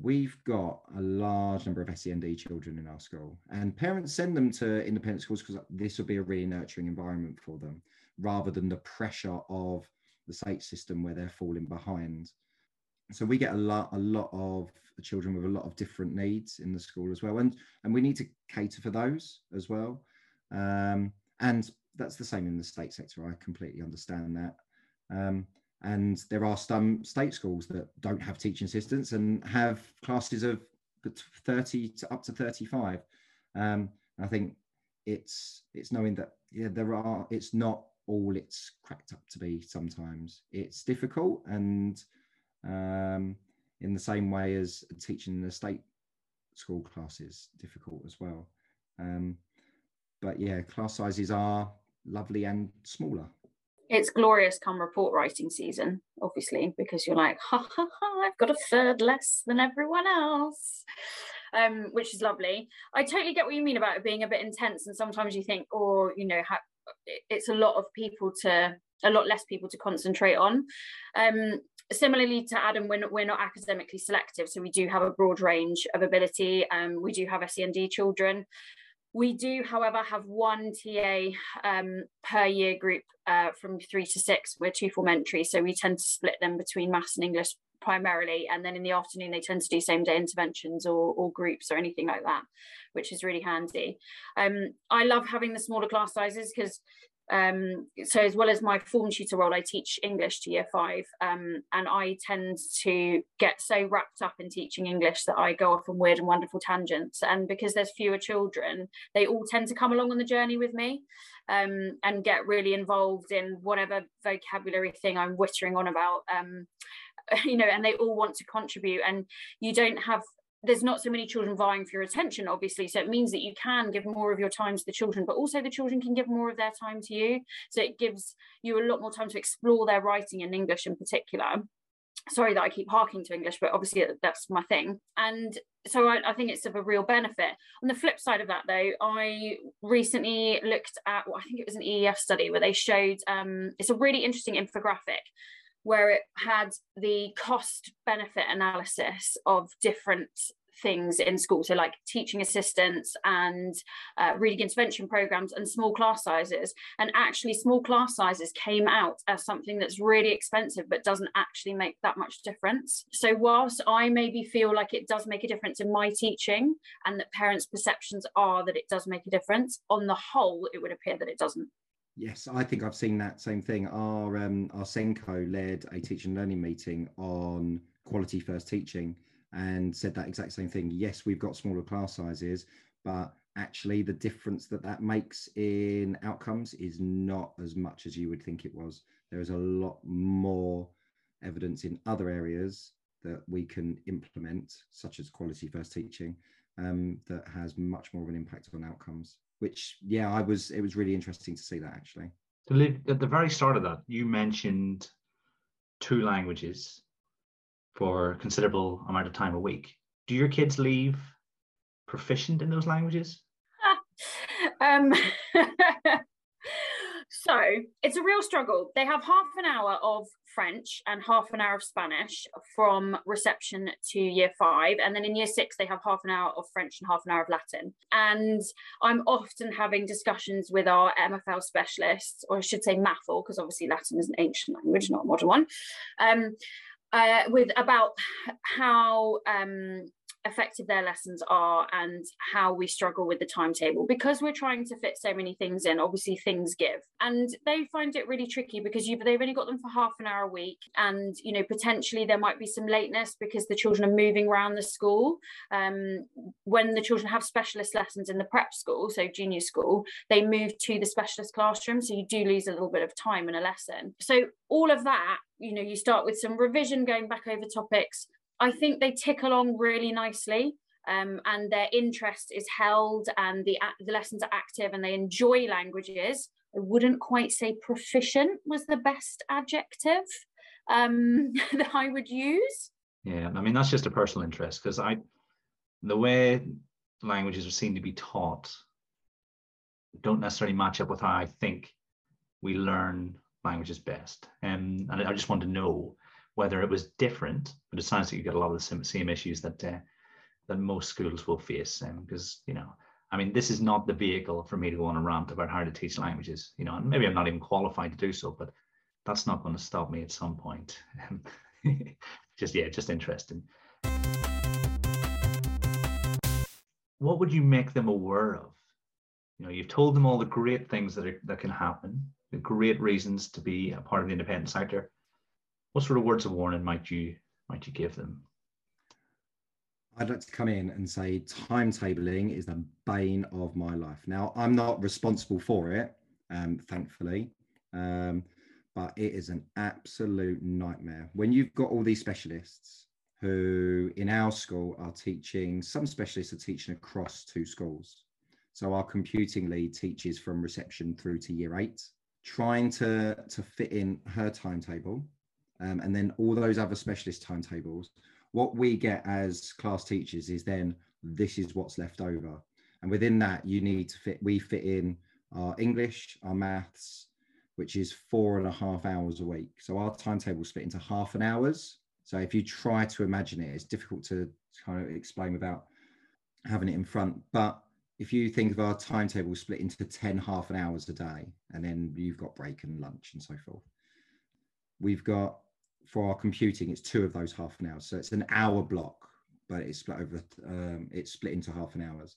[0.00, 4.50] We've got a large number of send children in our school and parents send them
[4.52, 7.82] to independent schools because this will be a really nurturing environment for them
[8.18, 9.86] rather than the pressure of
[10.26, 12.30] the state system where they're falling behind.
[13.12, 14.70] So we get a lot, a lot of
[15.02, 18.00] children with a lot of different needs in the school as well, and and we
[18.00, 20.02] need to cater for those as well.
[20.52, 23.26] Um, and that's the same in the state sector.
[23.26, 24.56] I completely understand that.
[25.10, 25.46] Um,
[25.82, 30.60] and there are some state schools that don't have teaching assistants and have classes of
[31.44, 33.00] 30 to up to 35.
[33.56, 33.88] Um,
[34.22, 34.54] I think
[35.06, 39.60] it's it's knowing that yeah there are it's not all it's cracked up to be
[39.62, 40.42] sometimes.
[40.52, 42.02] It's difficult and
[42.64, 43.36] um,
[43.80, 45.80] in the same way as teaching the state
[46.54, 48.46] school classes difficult as well.
[48.98, 49.38] Um,
[50.20, 51.70] but yeah, class sizes are
[52.06, 53.26] lovely and smaller.
[53.88, 58.50] It's glorious come report writing season, obviously, because you're like, ha ha ha, I've got
[58.50, 60.84] a third less than everyone else.
[61.54, 62.70] Um, which is lovely.
[62.94, 65.42] I totally get what you mean about it being a bit intense, and sometimes you
[65.42, 66.60] think, or oh, you know, ha-
[67.06, 70.64] it's a lot of people to a lot less people to concentrate on.
[71.16, 71.60] Um,
[71.92, 75.40] similarly to Adam, we're not, we're not academically selective, so we do have a broad
[75.40, 76.64] range of ability.
[76.70, 78.44] Um, we do have SEND children.
[79.12, 81.28] We do, however, have one TA
[81.64, 84.56] um, per year group uh, from three to six.
[84.58, 88.46] We're two form entry, so we tend to split them between maths and English primarily
[88.52, 91.70] and then in the afternoon they tend to do same day interventions or, or groups
[91.70, 92.42] or anything like that
[92.92, 93.98] which is really handy
[94.36, 96.80] um, i love having the smaller class sizes because
[97.30, 101.04] um, so as well as my form tutor role, I teach English to year five,
[101.20, 105.72] um, and I tend to get so wrapped up in teaching English that I go
[105.72, 107.22] off on weird and wonderful tangents.
[107.22, 110.74] And because there's fewer children, they all tend to come along on the journey with
[110.74, 111.04] me
[111.48, 116.22] um, and get really involved in whatever vocabulary thing I'm whittering on about.
[117.44, 119.26] You know, and they all want to contribute, and
[119.60, 120.22] you don't have
[120.64, 122.88] there's not so many children vying for your attention obviously.
[122.88, 125.36] So it means that you can give more of your time to the children but
[125.36, 127.40] also the children can give more of their time to you.
[127.70, 130.96] So it gives you a lot more time to explore their writing in english in
[130.96, 131.62] particular.
[132.28, 135.00] Sorry that i keep harking to english but obviously that's my thing.
[135.16, 135.58] And
[135.88, 137.50] so I, I, think it's of a real benefit.
[137.82, 141.66] On the flip side of that though i recently looked at well, i think it
[141.66, 145.24] was an EEF study where they showed um, it's a really interesting infographic
[145.82, 150.30] where it had the cost benefit analysis of different
[150.80, 153.74] things in school so like teaching assistants and
[154.18, 156.74] uh, reading intervention programs and small class sizes.
[156.98, 161.74] And actually small class sizes came out as something that's really expensive but doesn't actually
[161.74, 163.04] make that much difference.
[163.12, 167.18] So whilst i maybe feel like it does make a difference in my teaching and
[167.18, 170.92] that parents perceptions are that it does make a difference on the whole it would
[170.92, 171.68] appear that it doesn't
[172.16, 173.86] Yes, I think I've seen that same thing.
[173.88, 179.16] Our um, our SENCo led a teaching and learning meeting on quality first teaching
[179.54, 180.90] and said that exact same thing.
[180.90, 182.66] Yes, we've got smaller class sizes,
[183.04, 188.28] but actually the difference that that makes in outcomes is not as much as you
[188.28, 189.02] would think it was.
[189.30, 190.88] There is a lot more
[191.42, 196.36] evidence in other areas that we can implement, such as quality first teaching,
[196.78, 200.80] um, that has much more of an impact on outcomes which yeah i was it
[200.80, 202.30] was really interesting to see that actually.
[203.08, 205.08] At the very start of that you mentioned
[206.00, 207.02] two languages
[207.94, 209.94] for a considerable amount of time a week.
[210.26, 211.18] Do your kids leave
[212.06, 213.40] proficient in those languages?
[214.80, 215.12] Um
[217.44, 217.58] So
[218.02, 218.90] it's a real struggle.
[218.94, 223.90] They have half an hour of French and half an hour of Spanish from reception
[224.10, 224.96] to year five.
[225.04, 227.32] And then in year six, they have half an hour of French and half an
[227.32, 227.94] hour of Latin.
[228.12, 228.60] And
[229.02, 233.88] I'm often having discussions with our MFL specialists, or I should say MAFL, because obviously
[233.88, 235.66] Latin is an ancient language, not a modern one,
[236.18, 236.56] um,
[237.12, 238.12] uh, with about
[238.62, 240.06] how um,
[240.44, 244.06] effective their lessons are and how we struggle with the timetable.
[244.06, 247.00] Because we're trying to fit so many things in obviously things give.
[247.20, 250.26] And they find it really tricky because you they've only got them for half an
[250.26, 254.08] hour a week and you know potentially there might be some lateness because the children
[254.08, 255.38] are moving around the school.
[255.70, 256.26] Um,
[256.64, 260.76] when the children have specialist lessons in the prep school so junior school they move
[260.78, 262.00] to the specialist classroom.
[262.00, 264.14] So you do lose a little bit of time in a lesson.
[264.20, 268.26] So all of that you know you start with some revision going back over topics
[268.60, 270.74] I think they tick along really nicely.
[271.08, 275.66] Um, and their interest is held and the, the lessons are active and they enjoy
[275.66, 276.48] languages.
[276.76, 280.22] I wouldn't quite say proficient was the best adjective
[280.88, 282.90] um, that I would use.
[283.24, 285.16] Yeah, I mean, that's just a personal interest because I,
[286.02, 286.62] the way
[287.22, 288.72] languages are seen to be taught
[290.20, 291.92] don't necessarily match up with how I think
[292.60, 294.48] we learn languages best.
[294.62, 296.16] Um, and I just want to know
[296.54, 299.28] whether it was different, but it sounds like you get a lot of the same
[299.28, 299.98] issues that uh,
[300.68, 302.02] that most schools will face.
[302.24, 302.94] Because um, you know,
[303.30, 305.70] I mean, this is not the vehicle for me to go on a rant about
[305.70, 306.72] how to teach languages.
[306.76, 308.70] You know, and maybe I'm not even qualified to do so, but
[309.24, 310.98] that's not going to stop me at some point.
[312.58, 313.62] just yeah, just interesting.
[317.18, 318.66] What would you make them aware of?
[319.58, 322.58] You know, you've told them all the great things that are, that can happen, the
[322.58, 325.08] great reasons to be a part of the independent sector
[325.92, 327.36] what sort of words of warning might you
[327.68, 328.42] might you give them?
[330.18, 334.18] I'd like to come in and say timetabling is the bane of my life.
[334.26, 336.14] Now, I'm not responsible for it,
[336.50, 337.50] um, thankfully,
[337.94, 338.44] um,
[338.94, 341.30] but it is an absolute nightmare.
[341.32, 343.06] When you've got all these specialists
[343.40, 348.24] who in our school are teaching, some specialists are teaching across two schools.
[348.74, 352.02] So our computing lead teaches from reception through to year eight,
[352.44, 355.24] trying to, to fit in her timetable
[355.82, 358.10] um, and then all those other specialist timetables.
[358.52, 362.62] What we get as class teachers is then this is what's left over.
[363.02, 365.16] And within that, you need to fit, we fit in
[365.54, 367.26] our English, our maths,
[367.76, 369.70] which is four and a half hours a week.
[369.80, 371.98] So our timetable split into half an hours.
[372.24, 374.48] So if you try to imagine it, it's difficult to
[374.84, 375.86] kind of explain without
[376.64, 377.40] having it in front.
[377.52, 377.82] But
[378.18, 381.84] if you think of our timetable split into 10 half an hours a day, and
[381.84, 383.82] then you've got break and lunch and so forth.
[385.00, 385.58] We've got
[386.06, 388.00] for our computing, it's two of those half an hour.
[388.00, 389.28] So it's an hour block,
[389.68, 392.36] but it's split over, um, it's split into half an hours.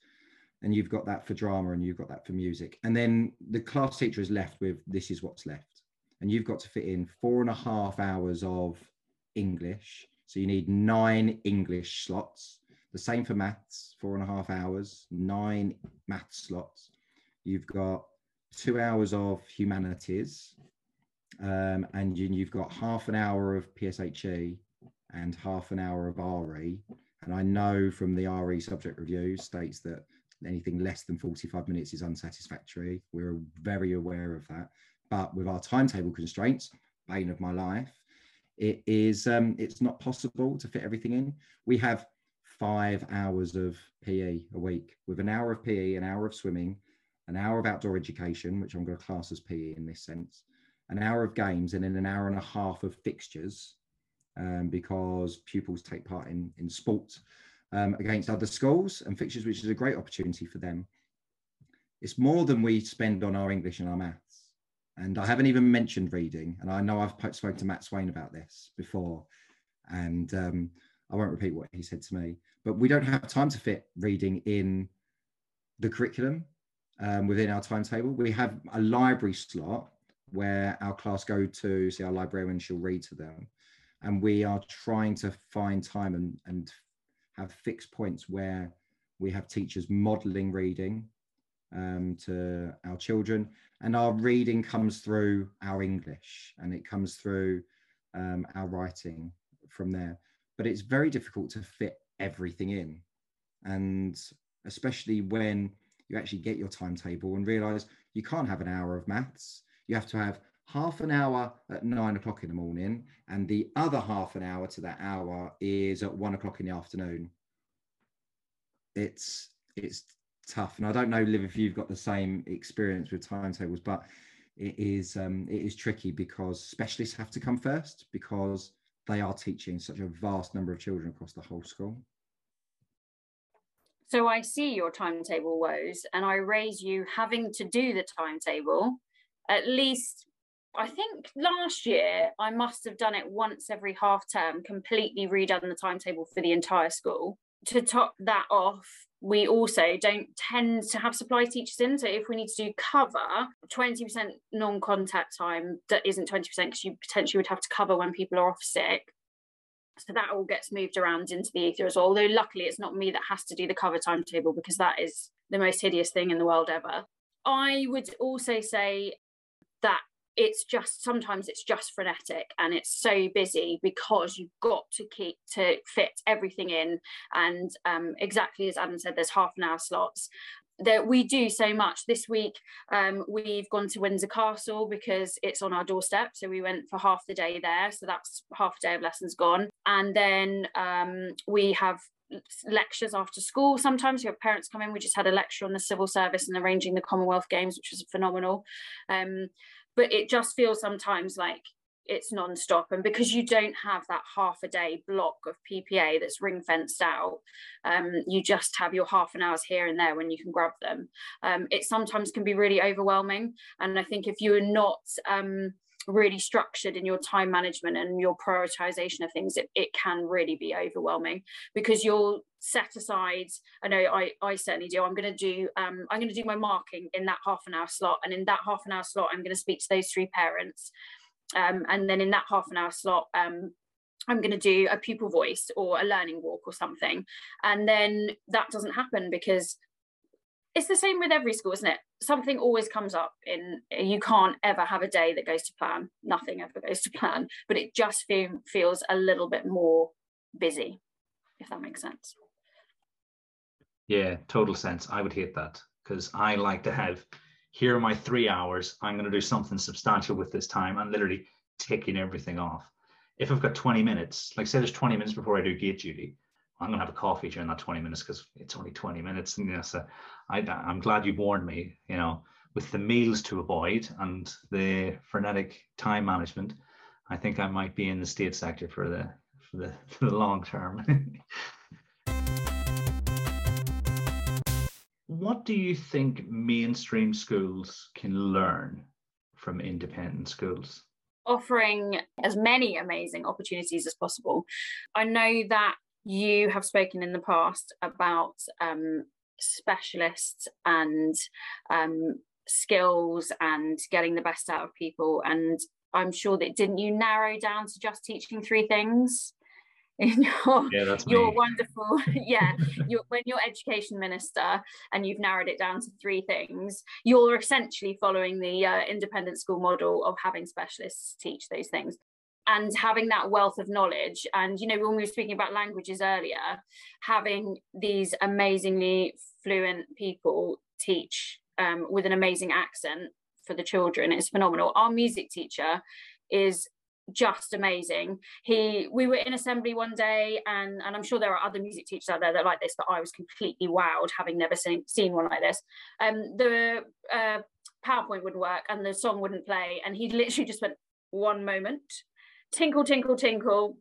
[0.62, 2.80] And you've got that for drama and you've got that for music.
[2.84, 5.82] And then the class teacher is left with this is what's left.
[6.21, 8.78] And you've got to fit in four and a half hours of
[9.36, 10.08] English.
[10.25, 12.60] So you need nine English slots.
[12.94, 15.75] The same for maths, four and a half hours, nine
[16.08, 16.92] math slots.
[17.44, 18.06] You've got
[18.56, 20.56] two hours of humanities,
[21.42, 24.58] um, and you, you've got half an hour of PSHE
[25.13, 26.79] and half an hour of RE.
[27.23, 30.06] And I know from the RE subject review states that
[30.46, 33.02] anything less than 45 minutes is unsatisfactory.
[33.12, 34.69] We're very aware of that.
[35.10, 36.71] But with our timetable constraints,
[37.08, 37.92] bane of my life,
[38.58, 41.33] it is um, it's not possible to fit everything in.
[41.65, 42.06] We have
[42.60, 46.77] five hours of PE a week with an hour of PE, an hour of swimming,
[47.27, 50.44] an hour of outdoor education, which I'm going to class as PE in this sense,
[50.90, 53.75] an hour of games and then an hour and a half of fixtures
[54.38, 57.21] um, because pupils take part in, in sports
[57.71, 60.86] um, against other schools and fixtures, which is a great opportunity for them.
[62.02, 64.44] It's more than we spend on our English and our maths.
[64.98, 66.58] And I haven't even mentioned reading.
[66.62, 69.25] And I know I've spoken to Matt Swain about this before.
[69.90, 70.69] And um,
[71.12, 73.88] I won't repeat what he said to me, but we don't have time to fit
[73.98, 74.90] reading in
[75.79, 76.46] the curriculum
[77.00, 78.12] um, within our timetable.
[78.12, 79.90] We have a library slot
[80.32, 83.48] where our class go to see our librarian, she'll read to them.
[84.02, 86.71] And we are trying to find time and, and
[87.34, 88.71] have fixed points where
[89.19, 91.08] we have teachers modeling reading
[91.76, 93.50] um, to our children.
[93.82, 97.63] And our reading comes through our English and it comes through
[98.13, 99.32] um, our writing
[99.69, 100.19] from there.
[100.58, 103.02] But it's very difficult to fit everything in.
[103.65, 104.17] And
[104.65, 105.71] especially when
[106.08, 109.63] you actually get your timetable and realize you can't have an hour of maths.
[109.88, 113.69] You have to have half an hour at nine o'clock in the morning, and the
[113.75, 117.29] other half an hour to that hour is at one o'clock in the afternoon.
[118.96, 120.04] It's it's
[120.48, 124.04] tough, and I don't know, Liv, if you've got the same experience with timetables, but
[124.58, 128.71] it is um, it is tricky because specialists have to come first because
[129.08, 131.98] they are teaching such a vast number of children across the whole school.
[134.08, 139.00] So I see your timetable woes and I raise you having to do the timetable
[139.50, 140.25] at least
[140.77, 145.62] I think last year I must have done it once every half term, completely redone
[145.62, 147.37] the timetable for the entire school.
[147.67, 148.85] To top that off,
[149.21, 151.98] we also don't tend to have supply teachers in.
[151.98, 153.17] So if we need to do cover,
[153.73, 153.98] 20%
[154.54, 158.37] non contact time that isn't 20% because you potentially would have to cover when people
[158.37, 159.13] are off sick.
[159.98, 162.06] So that all gets moved around into the ether as well.
[162.06, 165.31] Although luckily it's not me that has to do the cover timetable because that is
[165.50, 167.06] the most hideous thing in the world ever.
[167.46, 169.13] I would also say
[169.82, 170.02] that
[170.38, 175.38] it's just sometimes it's just frenetic and it's so busy because you've got to keep
[175.54, 177.00] to fit everything in.
[177.34, 180.30] And um, exactly as adam said there's half an hour slots.
[180.80, 182.02] That we do so much.
[182.06, 182.60] This week
[182.92, 186.32] um, we've gone to windsor castle because it's on our doorstep.
[186.34, 187.92] So we went for half the day there.
[187.92, 189.69] So that's half a day of lessons gone.
[189.86, 192.02] And then um, we have
[192.67, 193.78] lectures after school.
[193.78, 196.58] Sometimes have parents come in we just had a lecture on the civil service and
[196.58, 198.63] arranging the commonwealth games which was phenomenal.
[199.10, 199.48] Um,
[199.96, 201.62] but it just feels sometimes like
[202.08, 206.42] it's non-stop and because you don't have that half a day block of ppa that's
[206.42, 207.40] ring fenced out
[207.84, 210.71] um, you just have your half an hours here and there when you can grab
[210.82, 211.10] them.
[211.42, 215.00] Um, it sometimes can be really overwhelming and i think if you're not
[215.30, 215.73] um,
[216.08, 220.56] really structured in your time management and your prioritization of things it, it can really
[220.56, 221.41] be overwhelming
[221.73, 223.47] because you'll set aside
[223.83, 226.45] i know i i certainly do i'm going to do um, i'm going to do
[226.45, 229.29] my marking in that half an hour slot and in that half an hour slot
[229.31, 230.91] i'm going to speak to those three parents
[231.56, 233.71] um, and then in that half an hour slot um,
[234.27, 237.25] I'm going to do a pupil voice or a learning walk or something.
[237.63, 239.77] And then that doesn't happen because
[240.76, 242.00] it's the same with every school, isn't it?
[242.21, 246.10] Something always comes up in you can't ever have a day that goes to plan.
[246.21, 250.12] Nothing ever goes to plan, but it just feel, feels a little bit more
[250.58, 251.00] busy,
[251.60, 252.36] if that makes sense.
[254.08, 255.08] Yeah, total sense.
[255.10, 257.26] I would hate that because I like to have
[257.71, 258.98] here are my three hours.
[259.02, 261.46] I'm going to do something substantial with this time and literally
[261.80, 262.84] ticking everything off.
[263.38, 266.38] If I've got 20 minutes, like say there's 20 minutes before I do gate duty,
[266.80, 269.58] I'm going to have a coffee during that 20 minutes because it's only 20 minutes.
[269.58, 270.06] And you know, so
[270.50, 275.15] I, I'm glad you warned me, you know, with the meals to avoid and the
[275.23, 276.73] frenetic time management,
[277.30, 280.36] I think I might be in the state sector for the, for the, for the
[280.36, 281.06] long term.
[285.28, 289.04] what do you think mainstream schools can learn
[289.56, 291.04] from independent schools?
[291.46, 294.65] Offering as many amazing opportunities as possible.
[295.13, 295.96] I know that
[296.26, 299.26] you have spoken in the past about um,
[299.60, 301.36] specialists and
[301.90, 305.42] um, skills and getting the best out of people.
[305.46, 305.80] And
[306.13, 309.54] I'm sure that didn't you narrow down to just teaching three things?
[310.19, 312.71] in your yeah, that's your wonderful yeah
[313.10, 318.17] you're, when you're education minister and you've narrowed it down to three things you're essentially
[318.21, 322.15] following the uh, independent school model of having specialists teach those things
[322.67, 324.45] and having that wealth of knowledge.
[324.53, 326.83] And you know when we were speaking about languages earlier
[327.21, 333.31] having these amazingly fluent people teach um, with an amazing accent
[333.65, 334.91] for the children is phenomenal.
[334.95, 336.01] Our music teacher
[336.51, 336.87] is
[337.31, 338.37] just amazing.
[338.63, 342.05] He we were in assembly one day and and i'm sure there are other music
[342.05, 345.33] teachers out there that like this but i was completely wowed having never seen, seen
[345.33, 345.81] one like this.
[346.19, 346.99] Um the
[347.33, 347.61] uh,
[348.05, 350.01] PowerPoint wouldn't work and the song wouldn't play.
[350.05, 350.93] And he literally just went,
[351.31, 352.01] one moment,
[352.76, 353.98] tinkle, tinkle, tinkle,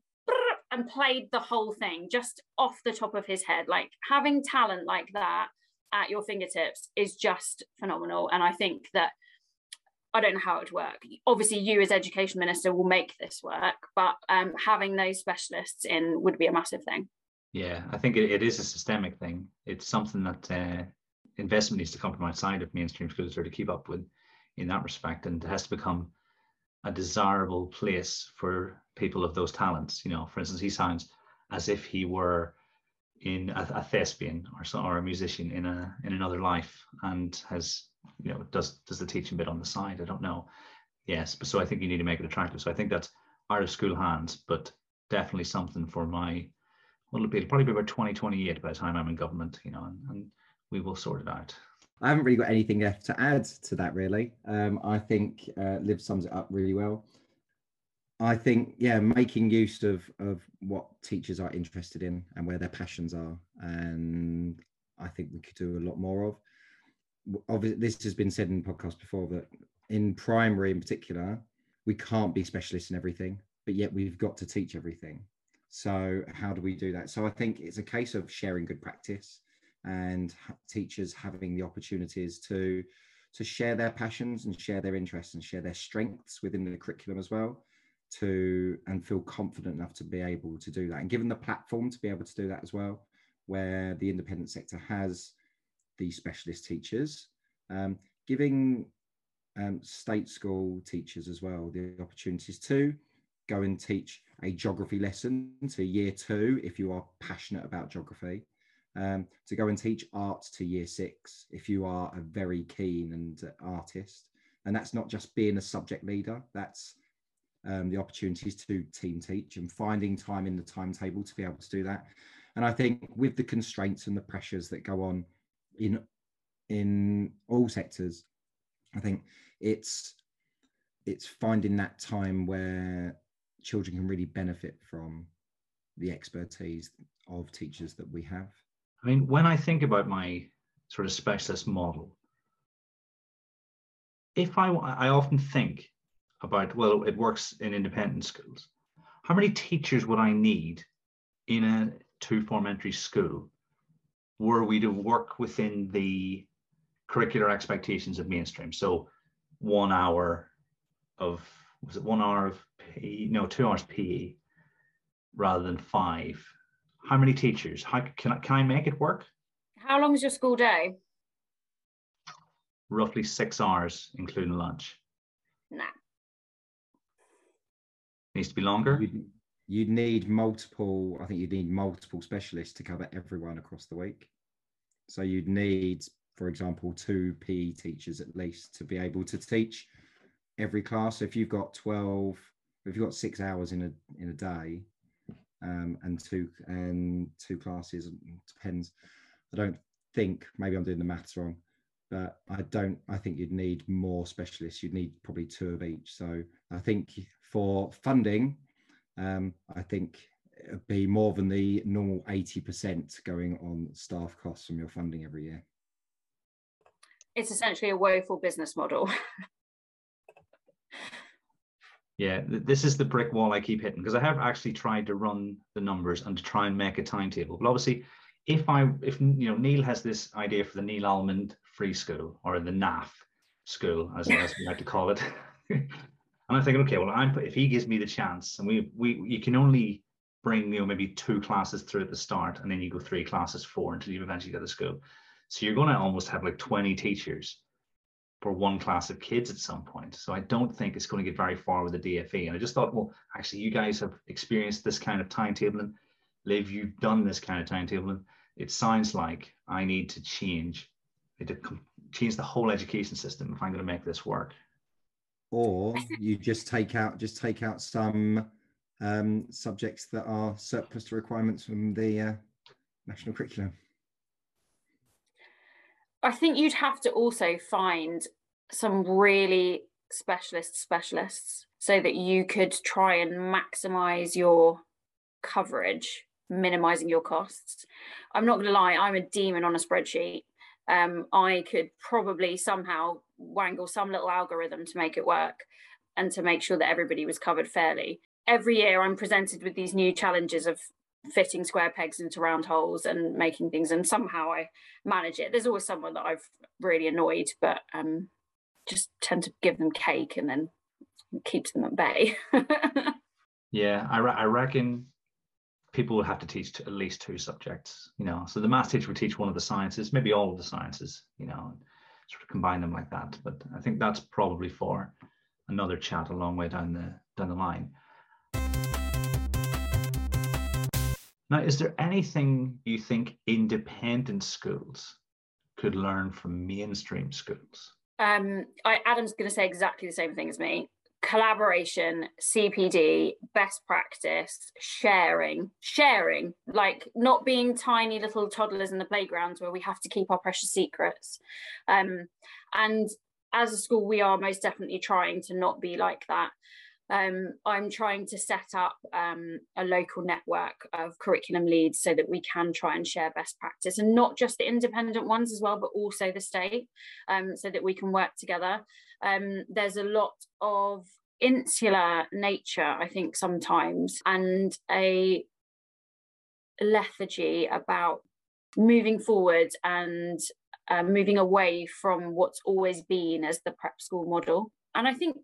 [0.70, 3.66] and played the whole thing just off the top of his head.
[3.68, 5.48] Like having talent like that
[5.92, 8.28] at your fingertips is just phenomenal.
[8.32, 9.12] And I think that
[10.12, 11.02] I don't know how it would work.
[11.26, 16.20] Obviously, you as education minister will make this work, but um, having those specialists in
[16.22, 17.08] would be a massive thing.
[17.52, 19.48] Yeah, I think it, it is a systemic thing.
[19.66, 20.84] It's something that uh,
[21.36, 24.04] investment needs to come from outside of mainstream schools or to keep up with
[24.56, 26.08] in that respect, and it has to become
[26.84, 30.04] a desirable place for people of those talents.
[30.04, 31.08] You know, for instance, he sounds
[31.50, 32.54] as if he were
[33.22, 37.42] in a, a thespian or so, or a musician in a in another life, and
[37.48, 37.84] has
[38.22, 40.00] you know does does the teaching bit on the side.
[40.00, 40.46] I don't know.
[41.06, 42.60] Yes, but so I think you need to make it attractive.
[42.60, 43.10] So I think that's
[43.50, 44.72] out of school hands, but
[45.10, 46.48] definitely something for my.
[47.10, 49.70] Well, it'll be it'll probably be about 2028 by the time I'm in government, you
[49.70, 50.26] know, and, and
[50.70, 51.54] we will sort it out.
[52.00, 54.32] I haven't really got anything left to add to that, really.
[54.46, 57.04] Um, I think uh, Liv sums it up really well.
[58.20, 62.68] I think, yeah, making use of of what teachers are interested in and where their
[62.68, 64.60] passions are, and
[64.98, 66.36] I think we could do a lot more of.
[67.48, 69.48] Obviously, this has been said in podcasts before that
[69.90, 71.40] in primary, in particular,
[71.86, 75.20] we can't be specialists in everything, but yet we've got to teach everything.
[75.70, 77.10] So, how do we do that?
[77.10, 79.40] So, I think it's a case of sharing good practice
[79.84, 80.34] and
[80.68, 82.82] teachers having the opportunities to
[83.34, 87.18] to share their passions and share their interests and share their strengths within the curriculum
[87.18, 87.64] as well
[88.10, 91.00] to and feel confident enough to be able to do that.
[91.00, 93.02] And given the platform to be able to do that as well
[93.46, 95.32] where the independent sector has
[95.98, 97.28] the specialist teachers
[97.70, 98.86] um, giving
[99.58, 102.94] um, state school teachers as well the opportunities to
[103.48, 108.42] go and teach a geography lesson to year two if you are passionate about geography
[108.96, 113.12] um, to go and teach art to year six if you are a very keen
[113.12, 114.28] and uh, artist.
[114.66, 116.94] And that's not just being a subject leader, that's
[117.66, 121.56] um, the opportunities to team teach and finding time in the timetable to be able
[121.56, 122.06] to do that.
[122.56, 125.24] And I think with the constraints and the pressures that go on
[125.78, 126.00] in
[126.68, 128.24] in all sectors,
[128.94, 129.22] I think
[129.60, 130.14] it's
[131.06, 133.16] it's finding that time where
[133.62, 135.26] children can really benefit from
[135.96, 136.90] the expertise
[137.28, 138.50] of teachers that we have.
[139.04, 140.46] I mean, when I think about my
[140.88, 142.16] sort of specialist model,
[144.34, 145.90] if I, I often think
[146.42, 148.68] about, well, it works in independent schools.
[149.22, 150.82] How many teachers would I need
[151.48, 153.50] in a two form entry school
[154.38, 156.46] were we to work within the
[157.08, 158.72] curricular expectations of mainstream?
[158.72, 159.08] So
[159.58, 160.48] one hour
[161.18, 161.46] of,
[161.86, 163.26] was it one hour of PE?
[163.26, 164.36] No, two hours PE
[165.36, 166.42] rather than five
[167.04, 167.82] how many teachers?
[167.82, 169.24] How can I, can I make it work?
[169.78, 170.94] How long is your school day?
[172.90, 174.98] Roughly six hours, including lunch.
[175.70, 175.84] Nah.
[178.34, 178.98] Needs to be longer.
[179.00, 179.24] You'd,
[179.66, 181.18] you'd need multiple.
[181.20, 184.28] I think you'd need multiple specialists to cover everyone across the week.
[185.08, 186.04] So you'd need,
[186.36, 189.86] for example, two PE teachers at least to be able to teach
[190.58, 191.18] every class.
[191.18, 192.38] So if you've got twelve,
[192.86, 194.82] if you've got six hours in a in a day,
[195.64, 198.10] um, and two and two classes
[198.46, 198.92] depends.
[199.52, 199.78] I don't
[200.14, 201.56] think maybe I'm doing the maths wrong,
[202.10, 202.98] but I don't.
[203.08, 204.82] I think you'd need more specialists.
[204.82, 206.14] You'd need probably two of each.
[206.14, 207.12] So I think
[207.50, 208.56] for funding,
[209.18, 210.18] um, I think
[210.66, 215.24] it'd be more than the normal eighty percent going on staff costs from your funding
[215.24, 215.64] every year.
[217.34, 219.10] It's essentially a woeful business model.
[222.16, 225.16] Yeah, this is the brick wall I keep hitting because I have actually tried to
[225.16, 227.58] run the numbers and to try and make a timetable.
[227.58, 228.04] But obviously,
[228.46, 232.38] if I if you know Neil has this idea for the Neil Almond Free School
[232.44, 233.08] or the NAF
[233.64, 235.20] school as, as we like to call it,
[235.70, 235.88] and
[236.48, 239.40] I'm thinking, okay, well, I'm if he gives me the chance, and we we you
[239.40, 240.04] can only
[240.44, 243.24] bring you know maybe two classes through at the start, and then you go three
[243.24, 245.00] classes, four until you eventually get to school.
[245.48, 247.58] So you're going to almost have like 20 teachers
[248.44, 250.14] for one class of kids at some point.
[250.14, 252.46] So I don't think it's going to get very far with the DFE.
[252.46, 255.94] And I just thought, well, actually, you guys have experienced this kind of timetabling.
[256.44, 258.20] Liv, you've done this kind of timetabling.
[258.58, 260.90] It sounds like I need to change,
[261.44, 261.56] to
[262.12, 264.52] change the whole education system if I'm going to make this work.
[265.50, 268.50] Or you just take out just take out some
[269.00, 272.32] um, subjects that are surplus to requirements from the uh,
[273.06, 273.72] national curriculum.
[276.24, 278.26] I think you'd have to also find
[278.72, 284.80] some really specialist specialists so that you could try and maximize your
[285.42, 287.84] coverage, minimizing your costs.
[288.34, 290.44] I'm not going to lie, I'm a demon on a spreadsheet.
[290.88, 295.60] Um, I could probably somehow wangle some little algorithm to make it work
[296.16, 298.20] and to make sure that everybody was covered fairly.
[298.46, 300.80] Every year, I'm presented with these new challenges of
[301.32, 304.68] fitting square pegs into round holes and making things, and somehow I
[305.04, 305.52] manage it.
[305.52, 306.48] There's always someone that I've
[306.80, 308.28] really annoyed, but um,
[308.88, 310.68] just tend to give them cake and then
[311.44, 312.36] keeps them at bay.
[313.72, 315.06] yeah, I, re- I reckon
[315.92, 318.44] people would have to teach at least two subjects, you know.
[318.46, 321.22] So the math teacher would teach one of the sciences, maybe all of the sciences,
[321.38, 321.72] you know,
[322.28, 323.38] sort of combine them like that.
[323.42, 325.12] But I think that's probably for
[325.68, 327.90] another chat a long way down the down the line.
[331.54, 335.18] Now, is there anything you think independent schools
[335.76, 337.92] could learn from mainstream schools?
[338.18, 340.90] Um, I, Adam's going to say exactly the same thing as me
[341.22, 349.60] collaboration, CPD, best practice, sharing, sharing, like not being tiny little toddlers in the playgrounds
[349.60, 351.38] where we have to keep our precious secrets.
[351.86, 352.26] Um,
[352.74, 353.08] and
[353.54, 356.50] as a school, we are most definitely trying to not be like that.
[357.10, 362.28] Um, I'm trying to set up um, a local network of curriculum leads so that
[362.28, 365.78] we can try and share best practice and not just the independent ones as well,
[365.78, 366.88] but also the state
[367.28, 368.80] um, so that we can work together.
[369.22, 371.06] Um, there's a lot of
[371.40, 375.44] insular nature, I think, sometimes, and a
[376.80, 378.22] lethargy about
[378.76, 380.40] moving forward and
[380.90, 384.72] uh, moving away from what's always been as the prep school model.
[384.94, 385.36] And I think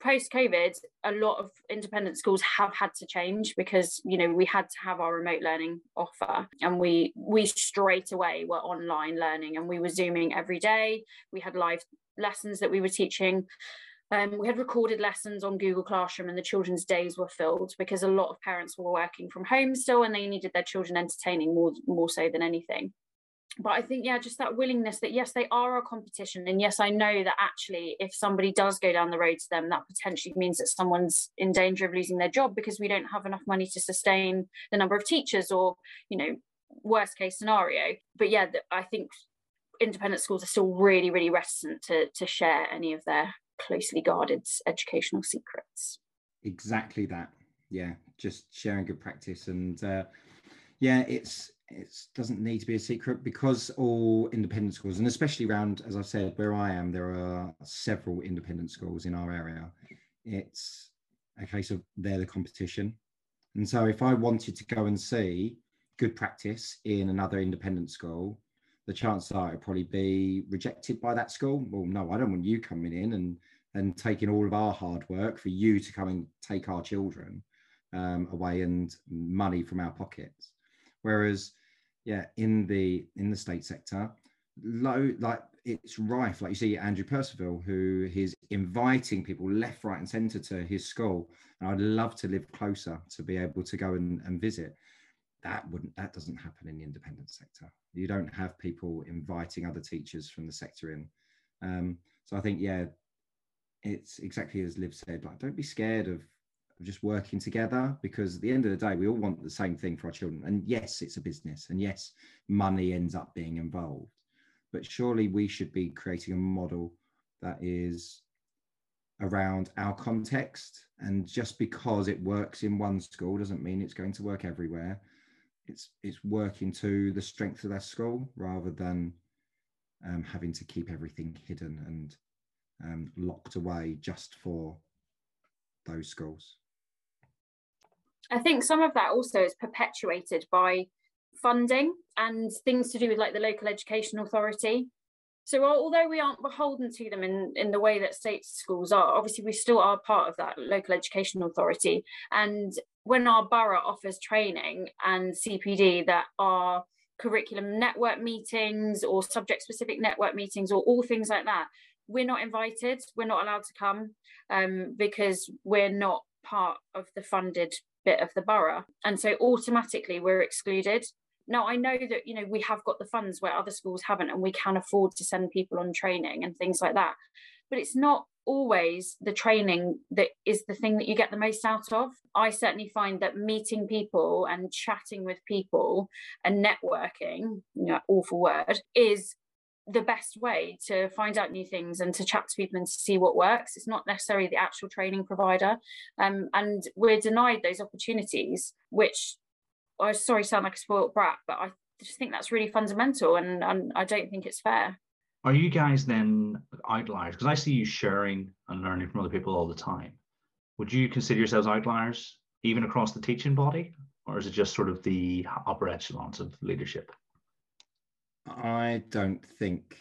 [0.00, 0.74] post covid
[1.04, 4.76] a lot of independent schools have had to change because you know we had to
[4.84, 9.78] have our remote learning offer and we we straight away were online learning and we
[9.78, 11.02] were zooming every day
[11.32, 11.80] we had live
[12.16, 13.46] lessons that we were teaching
[14.10, 18.02] um, we had recorded lessons on Google Classroom, and the children's days were filled because
[18.02, 21.54] a lot of parents were working from home still, and they needed their children entertaining
[21.54, 22.94] more more so than anything.
[23.58, 26.78] But I think, yeah, just that willingness that yes, they are a competition, and yes,
[26.78, 30.34] I know that actually, if somebody does go down the road to them, that potentially
[30.36, 33.66] means that someone's in danger of losing their job because we don't have enough money
[33.66, 35.74] to sustain the number of teachers, or
[36.08, 36.36] you know,
[36.82, 37.96] worst case scenario.
[38.16, 39.08] But yeah, I think
[39.80, 44.46] independent schools are still really, really reticent to to share any of their closely guarded
[44.66, 45.98] educational secrets.
[46.44, 47.30] Exactly that.
[47.70, 50.04] Yeah, just sharing good practice, and uh,
[50.80, 55.46] yeah, it's it doesn't need to be a secret because all independent schools, and especially
[55.46, 59.70] around, as I said, where I am, there are several independent schools in our area.
[60.24, 60.90] It's
[61.40, 62.94] a case of they're the competition,
[63.54, 65.56] and so if I wanted to go and see
[65.98, 68.38] good practice in another independent school,
[68.86, 71.66] the chances are it'd probably be rejected by that school.
[71.70, 73.36] Well, no, I don't want you coming in and
[73.74, 77.42] and taking all of our hard work for you to come and take our children
[77.92, 80.52] um, away and money from our pockets.
[81.08, 81.52] Whereas,
[82.04, 84.10] yeah, in the in the state sector,
[84.62, 86.42] low like it's rife.
[86.42, 90.84] Like you see Andrew Percival, who is inviting people left, right, and centre to his
[90.86, 91.30] school.
[91.60, 94.76] And I'd love to live closer to be able to go and, and visit
[95.42, 99.80] that wouldn't that doesn't happen in the independent sector you don't have people inviting other
[99.80, 101.08] teachers from the sector in
[101.62, 102.84] um, so i think yeah
[103.84, 106.20] it's exactly as liv said like don't be scared of,
[106.78, 109.50] of just working together because at the end of the day we all want the
[109.50, 110.42] same thing for our children.
[110.44, 112.12] And yes it's a business and yes
[112.48, 114.12] money ends up being involved
[114.72, 116.92] but surely we should be creating a model
[117.42, 118.22] that is
[119.20, 120.86] around our context.
[121.00, 125.00] And just because it works in one school doesn't mean it's going to work everywhere.
[125.66, 129.12] It's it's working to the strength of their school rather than
[130.06, 132.16] um, having to keep everything hidden and
[132.84, 134.76] um, locked away just for
[135.86, 136.56] those schools.
[138.30, 140.86] I think some of that also is perpetuated by
[141.34, 144.88] funding and things to do with like the local education authority.
[145.44, 149.16] So although we aren't beholden to them in, in the way that state schools are,
[149.16, 152.04] obviously we still are part of that local education authority.
[152.30, 156.84] And when our borough offers training and CPD that are
[157.18, 161.68] curriculum network meetings or subject specific network meetings or all things like that,
[162.08, 164.10] we're not invited, we're not allowed to come
[164.50, 167.72] um, because we're not part of the funded
[168.08, 168.84] bit of the borough.
[169.04, 171.04] And so automatically we're excluded.
[171.46, 174.30] Now I know that you know we have got the funds where other schools haven't,
[174.30, 177.14] and we can afford to send people on training and things like that.
[177.70, 181.64] But it's not always the training that is the thing that you get the most
[181.66, 182.10] out of.
[182.34, 186.08] I certainly find that meeting people and chatting with people
[186.44, 189.34] and networking, you know, awful word, is
[189.90, 192.92] the best way to find out new things and to chat to people and to
[192.92, 193.76] see what works.
[193.76, 195.76] It's not necessarily the actual training provider.
[196.20, 199.36] Um, and we're denied those opportunities, which
[200.00, 201.70] I sorry sound like a spoiled brat, but I
[202.02, 205.00] just think that's really fundamental and, and I don't think it's fair.
[205.44, 207.34] are you guys then outliers?
[207.34, 210.12] Because I see you sharing and learning from other people all the time.
[210.78, 213.94] Would you consider yourselves outliers even across the teaching body,
[214.26, 217.10] or is it just sort of the upper echelons of leadership?
[218.50, 219.96] I don't think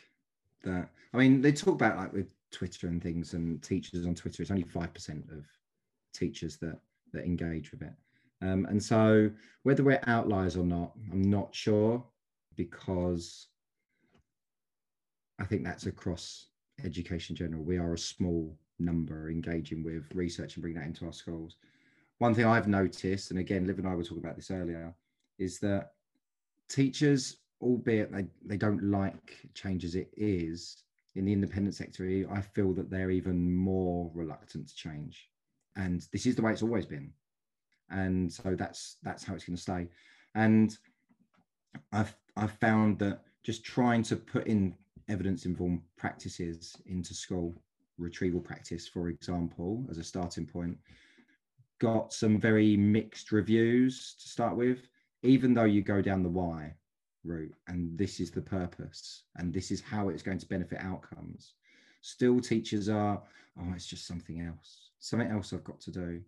[0.63, 0.89] that.
[1.13, 4.41] I mean, they talk about like with Twitter and things, and teachers on Twitter.
[4.41, 5.45] It's only five percent of
[6.13, 6.79] teachers that
[7.13, 7.93] that engage with it.
[8.41, 9.31] Um, and so,
[9.63, 12.03] whether we're outliers or not, I'm not sure
[12.55, 13.47] because
[15.39, 16.47] I think that's across
[16.83, 17.63] education general.
[17.63, 21.55] We are a small number engaging with research and bringing that into our schools.
[22.19, 24.93] One thing I've noticed, and again, Liv and I were talking about this earlier,
[25.37, 25.91] is that
[26.69, 30.83] teachers, albeit they, they don't like change as it is,
[31.17, 35.29] in the independent sector, I feel that they're even more reluctant to change.
[35.75, 37.11] And this is the way it's always been.
[37.89, 39.87] And so that's that's how it's going to stay.
[40.35, 40.77] And
[41.91, 44.75] I've I've found that just trying to put in
[45.09, 47.55] evidence informed practices into school,
[47.97, 50.77] retrieval practice, for example, as a starting point,
[51.79, 54.87] got some very mixed reviews to start with,
[55.23, 56.73] even though you go down the why
[57.27, 61.53] route and this is the purpose and this is how it's going to benefit outcomes.
[62.01, 63.21] Still, teachers are,
[63.59, 66.21] oh, it's just something else, something else I've got to do.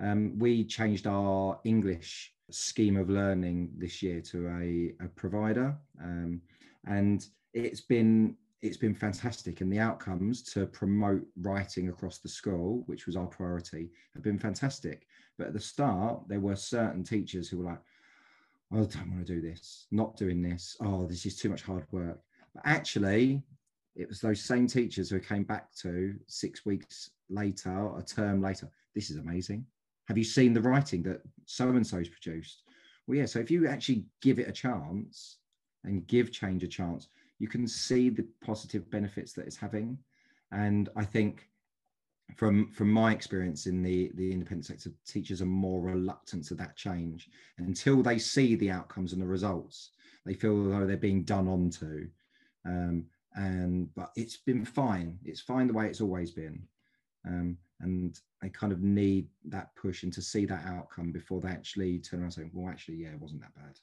[0.00, 6.40] Um, we changed our English scheme of learning this year to a, a provider, um,
[6.86, 12.84] and it's been it's been fantastic and the outcomes to promote writing across the school
[12.86, 15.06] which was our priority have been fantastic
[15.36, 17.82] but at the start there were certain teachers who were like
[18.72, 20.76] i don't want to do this not doing this.
[20.80, 22.18] Oh this is too much hard work.
[22.54, 23.42] But actually
[23.94, 28.70] it was those same teachers who came back to six weeks later a term later.
[28.94, 29.66] This is amazing.
[30.08, 32.62] Have you seen the writing that so and so's produced?
[33.06, 35.38] Well yeah so if you actually give it a chance
[35.84, 37.08] and give change a chance
[37.38, 39.98] you can see the positive benefits that it's having.
[40.52, 41.48] And I think
[42.36, 46.76] from from my experience in the the independent sector, teachers are more reluctant to that
[46.76, 49.90] change until they see the outcomes and the results.
[50.24, 52.08] They feel though they're being done onto.
[52.64, 55.18] Um, and but it's been fine.
[55.24, 56.62] It's fine the way it's always been.
[57.26, 61.48] Um, and they kind of need that push and to see that outcome before they
[61.48, 63.78] actually turn around and say, well, actually, yeah, it wasn't that bad.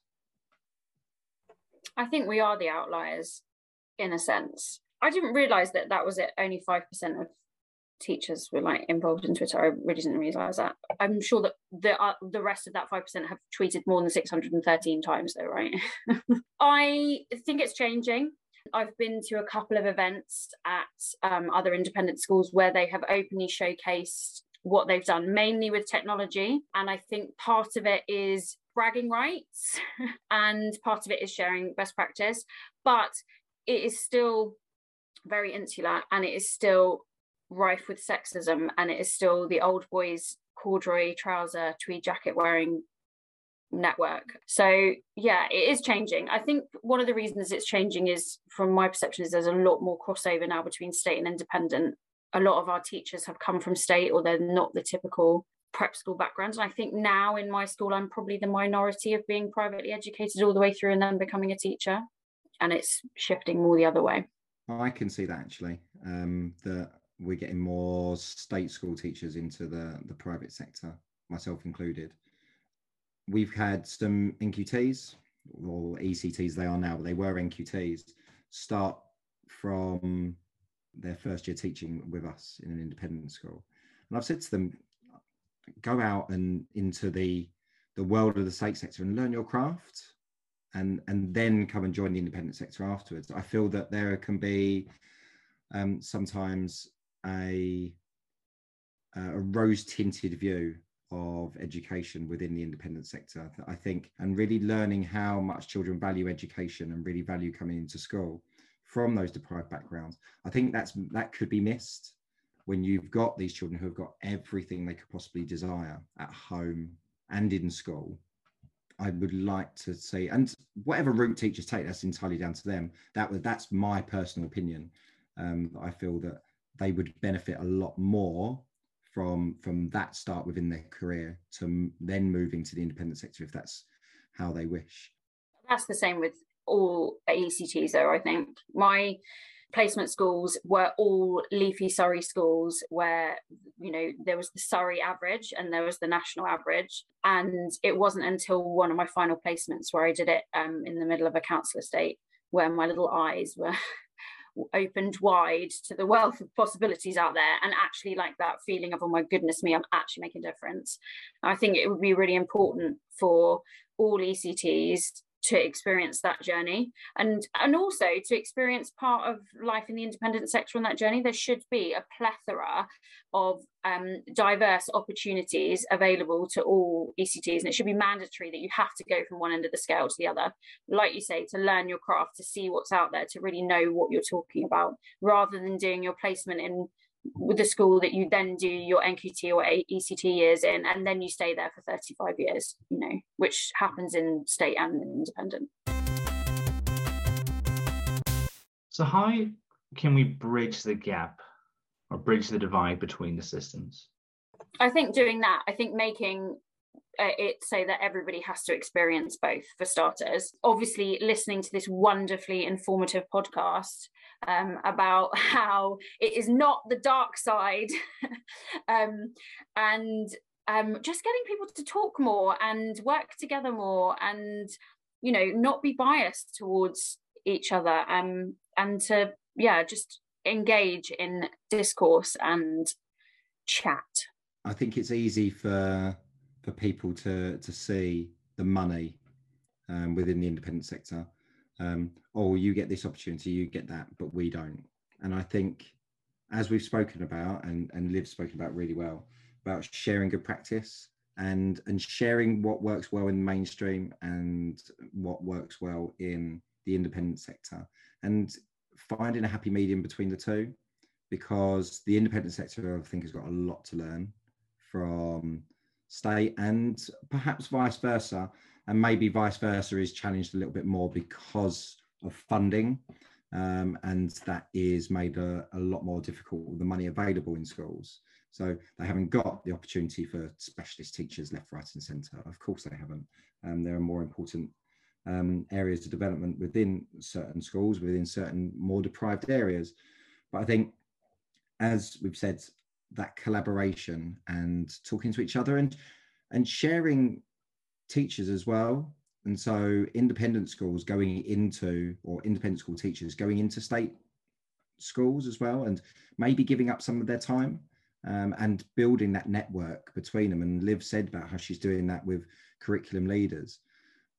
[1.97, 3.41] I think we are the outliers
[3.97, 4.79] in a sense.
[5.01, 6.31] I didn't realize that that was it.
[6.37, 7.27] Only five percent of
[7.99, 9.59] teachers were like involved in Twitter.
[9.59, 10.75] I really didn't realize that.
[10.99, 14.09] I'm sure that the uh, the rest of that five percent have tweeted more than
[14.09, 15.73] 613 times, though, right?
[16.59, 18.31] I think it's changing.
[18.73, 23.03] I've been to a couple of events at um, other independent schools where they have
[23.09, 26.59] openly showcased what they've done, mainly with technology.
[26.75, 29.79] And I think part of it is bragging rights,
[30.31, 32.45] and part of it is sharing best practice.
[32.83, 33.11] But
[33.65, 34.53] it is still
[35.25, 37.01] very insular and it is still
[37.49, 42.83] rife with sexism and it is still the old boys corduroy trouser tweed jacket wearing
[43.71, 48.39] network so yeah it is changing i think one of the reasons it's changing is
[48.49, 51.95] from my perception is there's a lot more crossover now between state and independent
[52.33, 55.95] a lot of our teachers have come from state or they're not the typical prep
[55.95, 59.51] school background and i think now in my school i'm probably the minority of being
[59.51, 61.99] privately educated all the way through and then becoming a teacher
[62.59, 64.27] and it's shifting more the other way.
[64.67, 65.79] I can see that actually.
[66.05, 70.93] Um, that we're getting more state school teachers into the the private sector,
[71.29, 72.13] myself included.
[73.27, 75.15] We've had some NQTs
[75.63, 78.13] or ECTs they are now, but they were NQTs
[78.49, 78.97] start
[79.47, 80.35] from
[80.95, 83.63] their first year teaching with us in an independent school.
[84.09, 84.77] And I've said to them,
[85.81, 87.47] go out and into the
[87.95, 90.13] the world of the state sector and learn your craft
[90.73, 93.31] and and then come and join the independent sector afterwards.
[93.31, 94.87] I feel that there can be
[95.73, 96.89] um, sometimes
[97.25, 97.93] a
[99.15, 100.75] a rose tinted view
[101.11, 103.51] of education within the independent sector.
[103.67, 107.97] I think, and really learning how much children value education and really value coming into
[107.97, 108.43] school
[108.85, 110.17] from those deprived backgrounds.
[110.45, 112.13] I think that's that could be missed
[112.65, 116.91] when you've got these children who have got everything they could possibly desire at home
[117.31, 118.19] and in school
[118.99, 120.53] I would like to see, and
[120.83, 122.91] whatever route teachers take, that's entirely down to them.
[123.15, 124.91] That was that's my personal opinion.
[125.37, 126.41] Um, I feel that
[126.79, 128.59] they would benefit a lot more
[129.13, 133.51] from from that start within their career to then moving to the independent sector if
[133.51, 133.85] that's
[134.37, 135.11] how they wish.
[135.67, 136.33] That's the same with
[136.65, 138.13] all ECTs, though.
[138.13, 139.17] I think my
[139.73, 143.37] placement schools were all leafy Surrey schools where
[143.77, 147.97] you know there was the Surrey average and there was the national average and it
[147.97, 151.27] wasn't until one of my final placements where I did it um, in the middle
[151.27, 152.17] of a council estate
[152.49, 153.75] where my little eyes were
[154.73, 159.01] opened wide to the wealth of possibilities out there and actually like that feeling of
[159.01, 160.99] oh my goodness me i'm actually making a difference.
[161.43, 163.61] I think it would be really important for
[163.97, 166.91] all ects to experience that journey.
[167.17, 171.21] And and also to experience part of life in the independent sector on that journey
[171.21, 172.87] there should be a plethora
[173.33, 178.69] of um, diverse opportunities available to all ECTs and it should be mandatory that you
[178.75, 180.53] have to go from one end of the scale to the other.
[180.87, 183.85] Like you say to learn your craft to see what's out there to really know
[183.85, 186.89] what you're talking about rather than doing your placement in
[187.35, 191.21] with the school that you then do your NQT or ECT years in, and then
[191.21, 195.69] you stay there for 35 years, you know, which happens in state and independent.
[198.89, 199.33] So, how
[199.95, 201.39] can we bridge the gap
[202.09, 204.07] or bridge the divide between the systems?
[204.79, 206.57] I think doing that, I think making
[207.19, 210.53] uh, it so that everybody has to experience both for starters.
[210.63, 214.07] Obviously, listening to this wonderfully informative podcast
[214.47, 217.89] um, about how it is not the dark side
[218.87, 219.33] um,
[219.75, 220.29] and
[220.67, 224.69] um, just getting people to talk more and work together more and
[225.21, 231.49] you know not be biased towards each other um, and to yeah just engage in
[231.69, 232.87] discourse and
[233.65, 234.03] chat
[234.63, 236.15] i think it's easy for
[236.61, 239.15] for people to to see the money
[239.87, 241.25] um, within the independent sector
[241.79, 244.83] um, oh, you get this opportunity, you get that, but we don't.
[245.21, 245.93] And I think,
[246.51, 249.25] as we've spoken about, and and Liv's spoken about really well,
[249.65, 254.81] about sharing good practice and and sharing what works well in mainstream and
[255.13, 257.87] what works well in the independent sector,
[258.23, 258.55] and
[258.97, 260.73] finding a happy medium between the two,
[261.29, 264.33] because the independent sector, I think, has got a lot to learn
[264.91, 265.63] from
[266.09, 268.51] state and perhaps vice versa
[268.87, 272.99] and maybe vice versa is challenged a little bit more because of funding
[273.53, 277.65] um, and that is made a, a, lot more difficult with the money available in
[277.65, 278.19] schools.
[278.51, 282.43] So they haven't got the opportunity for specialist teachers left right and centre.
[282.45, 283.25] Of course they haven't.
[283.63, 284.69] Um, there are more important
[285.25, 289.93] um, areas of development within certain schools within certain more deprived areas.
[290.51, 290.93] But i think
[291.79, 292.63] as we've said
[293.13, 295.95] that collaboration and talking to each other and
[296.51, 297.41] and sharing
[298.09, 299.13] teachers as well.
[299.45, 304.11] And so independent schools going into, or independent school teachers going into state
[304.97, 306.01] schools as well, and
[306.37, 307.79] maybe giving up some of their time
[308.27, 310.61] um, and building that network between them.
[310.61, 312.45] And Liv said about how she's doing that with
[312.81, 313.79] curriculum leaders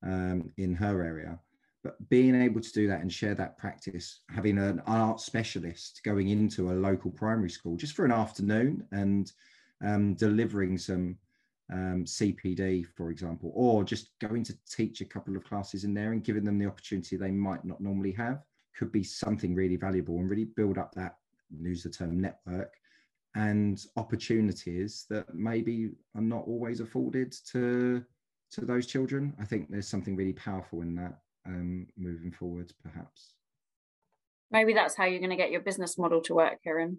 [0.02, 1.38] um, in her area.
[1.82, 6.28] But being able to do that and share that practice, having an art specialist going
[6.28, 9.32] into a local primary school just for an afternoon and
[9.82, 11.16] um, delivering some
[11.72, 16.12] um, CPD, for example, or just going to teach a couple of classes in there
[16.12, 18.44] and giving them the opportunity they might not normally have
[18.76, 21.16] could be something really valuable and really build up that,
[21.60, 22.74] use the term network,
[23.36, 28.04] and opportunities that maybe are not always afforded to
[28.50, 29.32] to those children.
[29.40, 33.34] I think there's something really powerful in that um, moving forwards, perhaps.
[34.50, 36.98] Maybe that's how you're going to get your business model to work, Kieran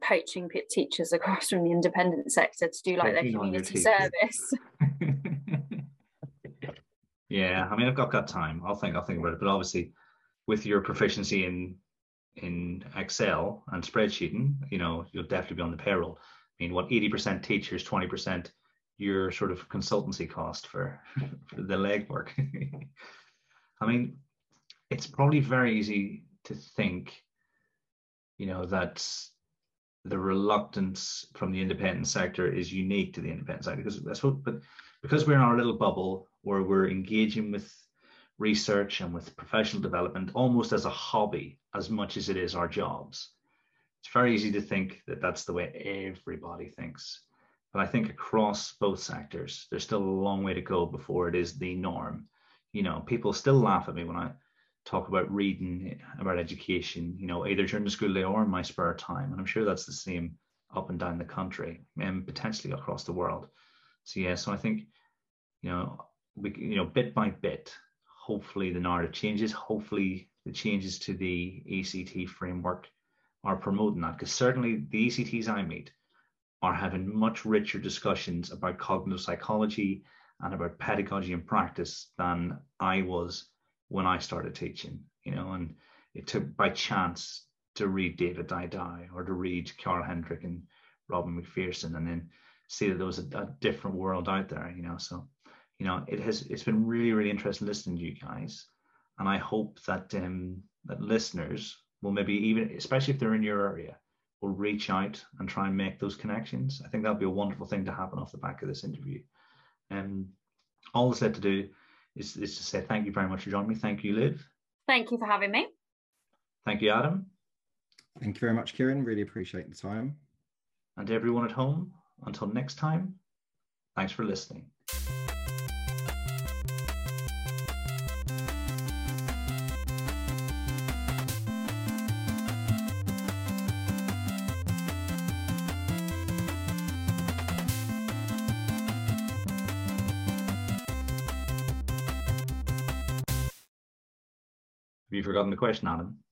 [0.00, 4.54] poaching teachers across from the independent sector to do like their community service.
[7.28, 8.62] yeah, I mean, I've got, got time.
[8.66, 8.96] I'll think.
[8.96, 9.40] I'll think about it.
[9.40, 9.92] But obviously,
[10.46, 11.76] with your proficiency in
[12.36, 16.18] in Excel and spreadsheeting, you know, you'll definitely be on the payroll.
[16.18, 18.52] I mean, what eighty percent teachers, twenty percent
[19.02, 21.00] your sort of consultancy cost for,
[21.46, 22.28] for the legwork.
[23.80, 24.18] I mean,
[24.90, 27.22] it's probably very easy to think,
[28.38, 29.06] you know, that
[30.04, 34.42] the reluctance from the independent sector is unique to the independent sector because that's what
[34.42, 34.60] but
[35.00, 37.72] because we're in our little bubble where we're engaging with
[38.38, 42.66] research and with professional development almost as a hobby as much as it is our
[42.66, 43.30] jobs
[44.00, 45.68] it's very easy to think that that's the way
[46.10, 47.20] everybody thinks
[47.72, 51.34] but i think across both sectors there's still a long way to go before it
[51.34, 52.26] is the norm
[52.72, 54.30] you know people still laugh at me when i
[54.84, 58.62] talk about reading about education, you know, either during the school day or in my
[58.62, 59.30] spare time.
[59.30, 60.36] And I'm sure that's the same
[60.74, 63.46] up and down the country and potentially across the world.
[64.04, 64.86] So yeah, so I think,
[65.62, 66.04] you know,
[66.34, 67.74] we you know, bit by bit,
[68.20, 69.52] hopefully the narrative changes.
[69.52, 72.88] Hopefully the changes to the ECT framework
[73.44, 74.18] are promoting that.
[74.18, 75.92] Because certainly the ECTs I meet
[76.62, 80.04] are having much richer discussions about cognitive psychology
[80.40, 83.46] and about pedagogy and practice than I was
[83.88, 85.74] when I started teaching, you know, and
[86.14, 90.62] it took by chance to read David Didau or to read Carl Hendrick and
[91.08, 92.28] Robin Macpherson and then
[92.68, 94.96] see that there was a, a, different world out there, you know.
[94.98, 95.28] So,
[95.78, 98.66] you know, it has it's been really, really interesting listening to you guys.
[99.18, 103.66] And I hope that um, that listeners will maybe even, especially if they're in your
[103.66, 103.96] area,
[104.42, 106.82] will reach out and try and make those connections.
[106.84, 109.22] I think that'll be a wonderful thing to happen off the back of this interview.
[109.90, 110.28] And um,
[110.94, 111.68] all that's left to do
[112.16, 113.74] is, is to say thank you very much for joining me.
[113.76, 114.46] Thank you, Liv.
[114.88, 115.68] Thank you for having me.
[116.66, 117.26] Thank you, Adam.
[118.20, 119.04] Thank you very much, Kieran.
[119.04, 120.16] Really appreciate the time.
[120.96, 121.92] And everyone at home,
[122.26, 123.14] until next time,
[123.96, 124.66] thanks for listening.
[145.32, 146.22] Forgotten the question, Adam?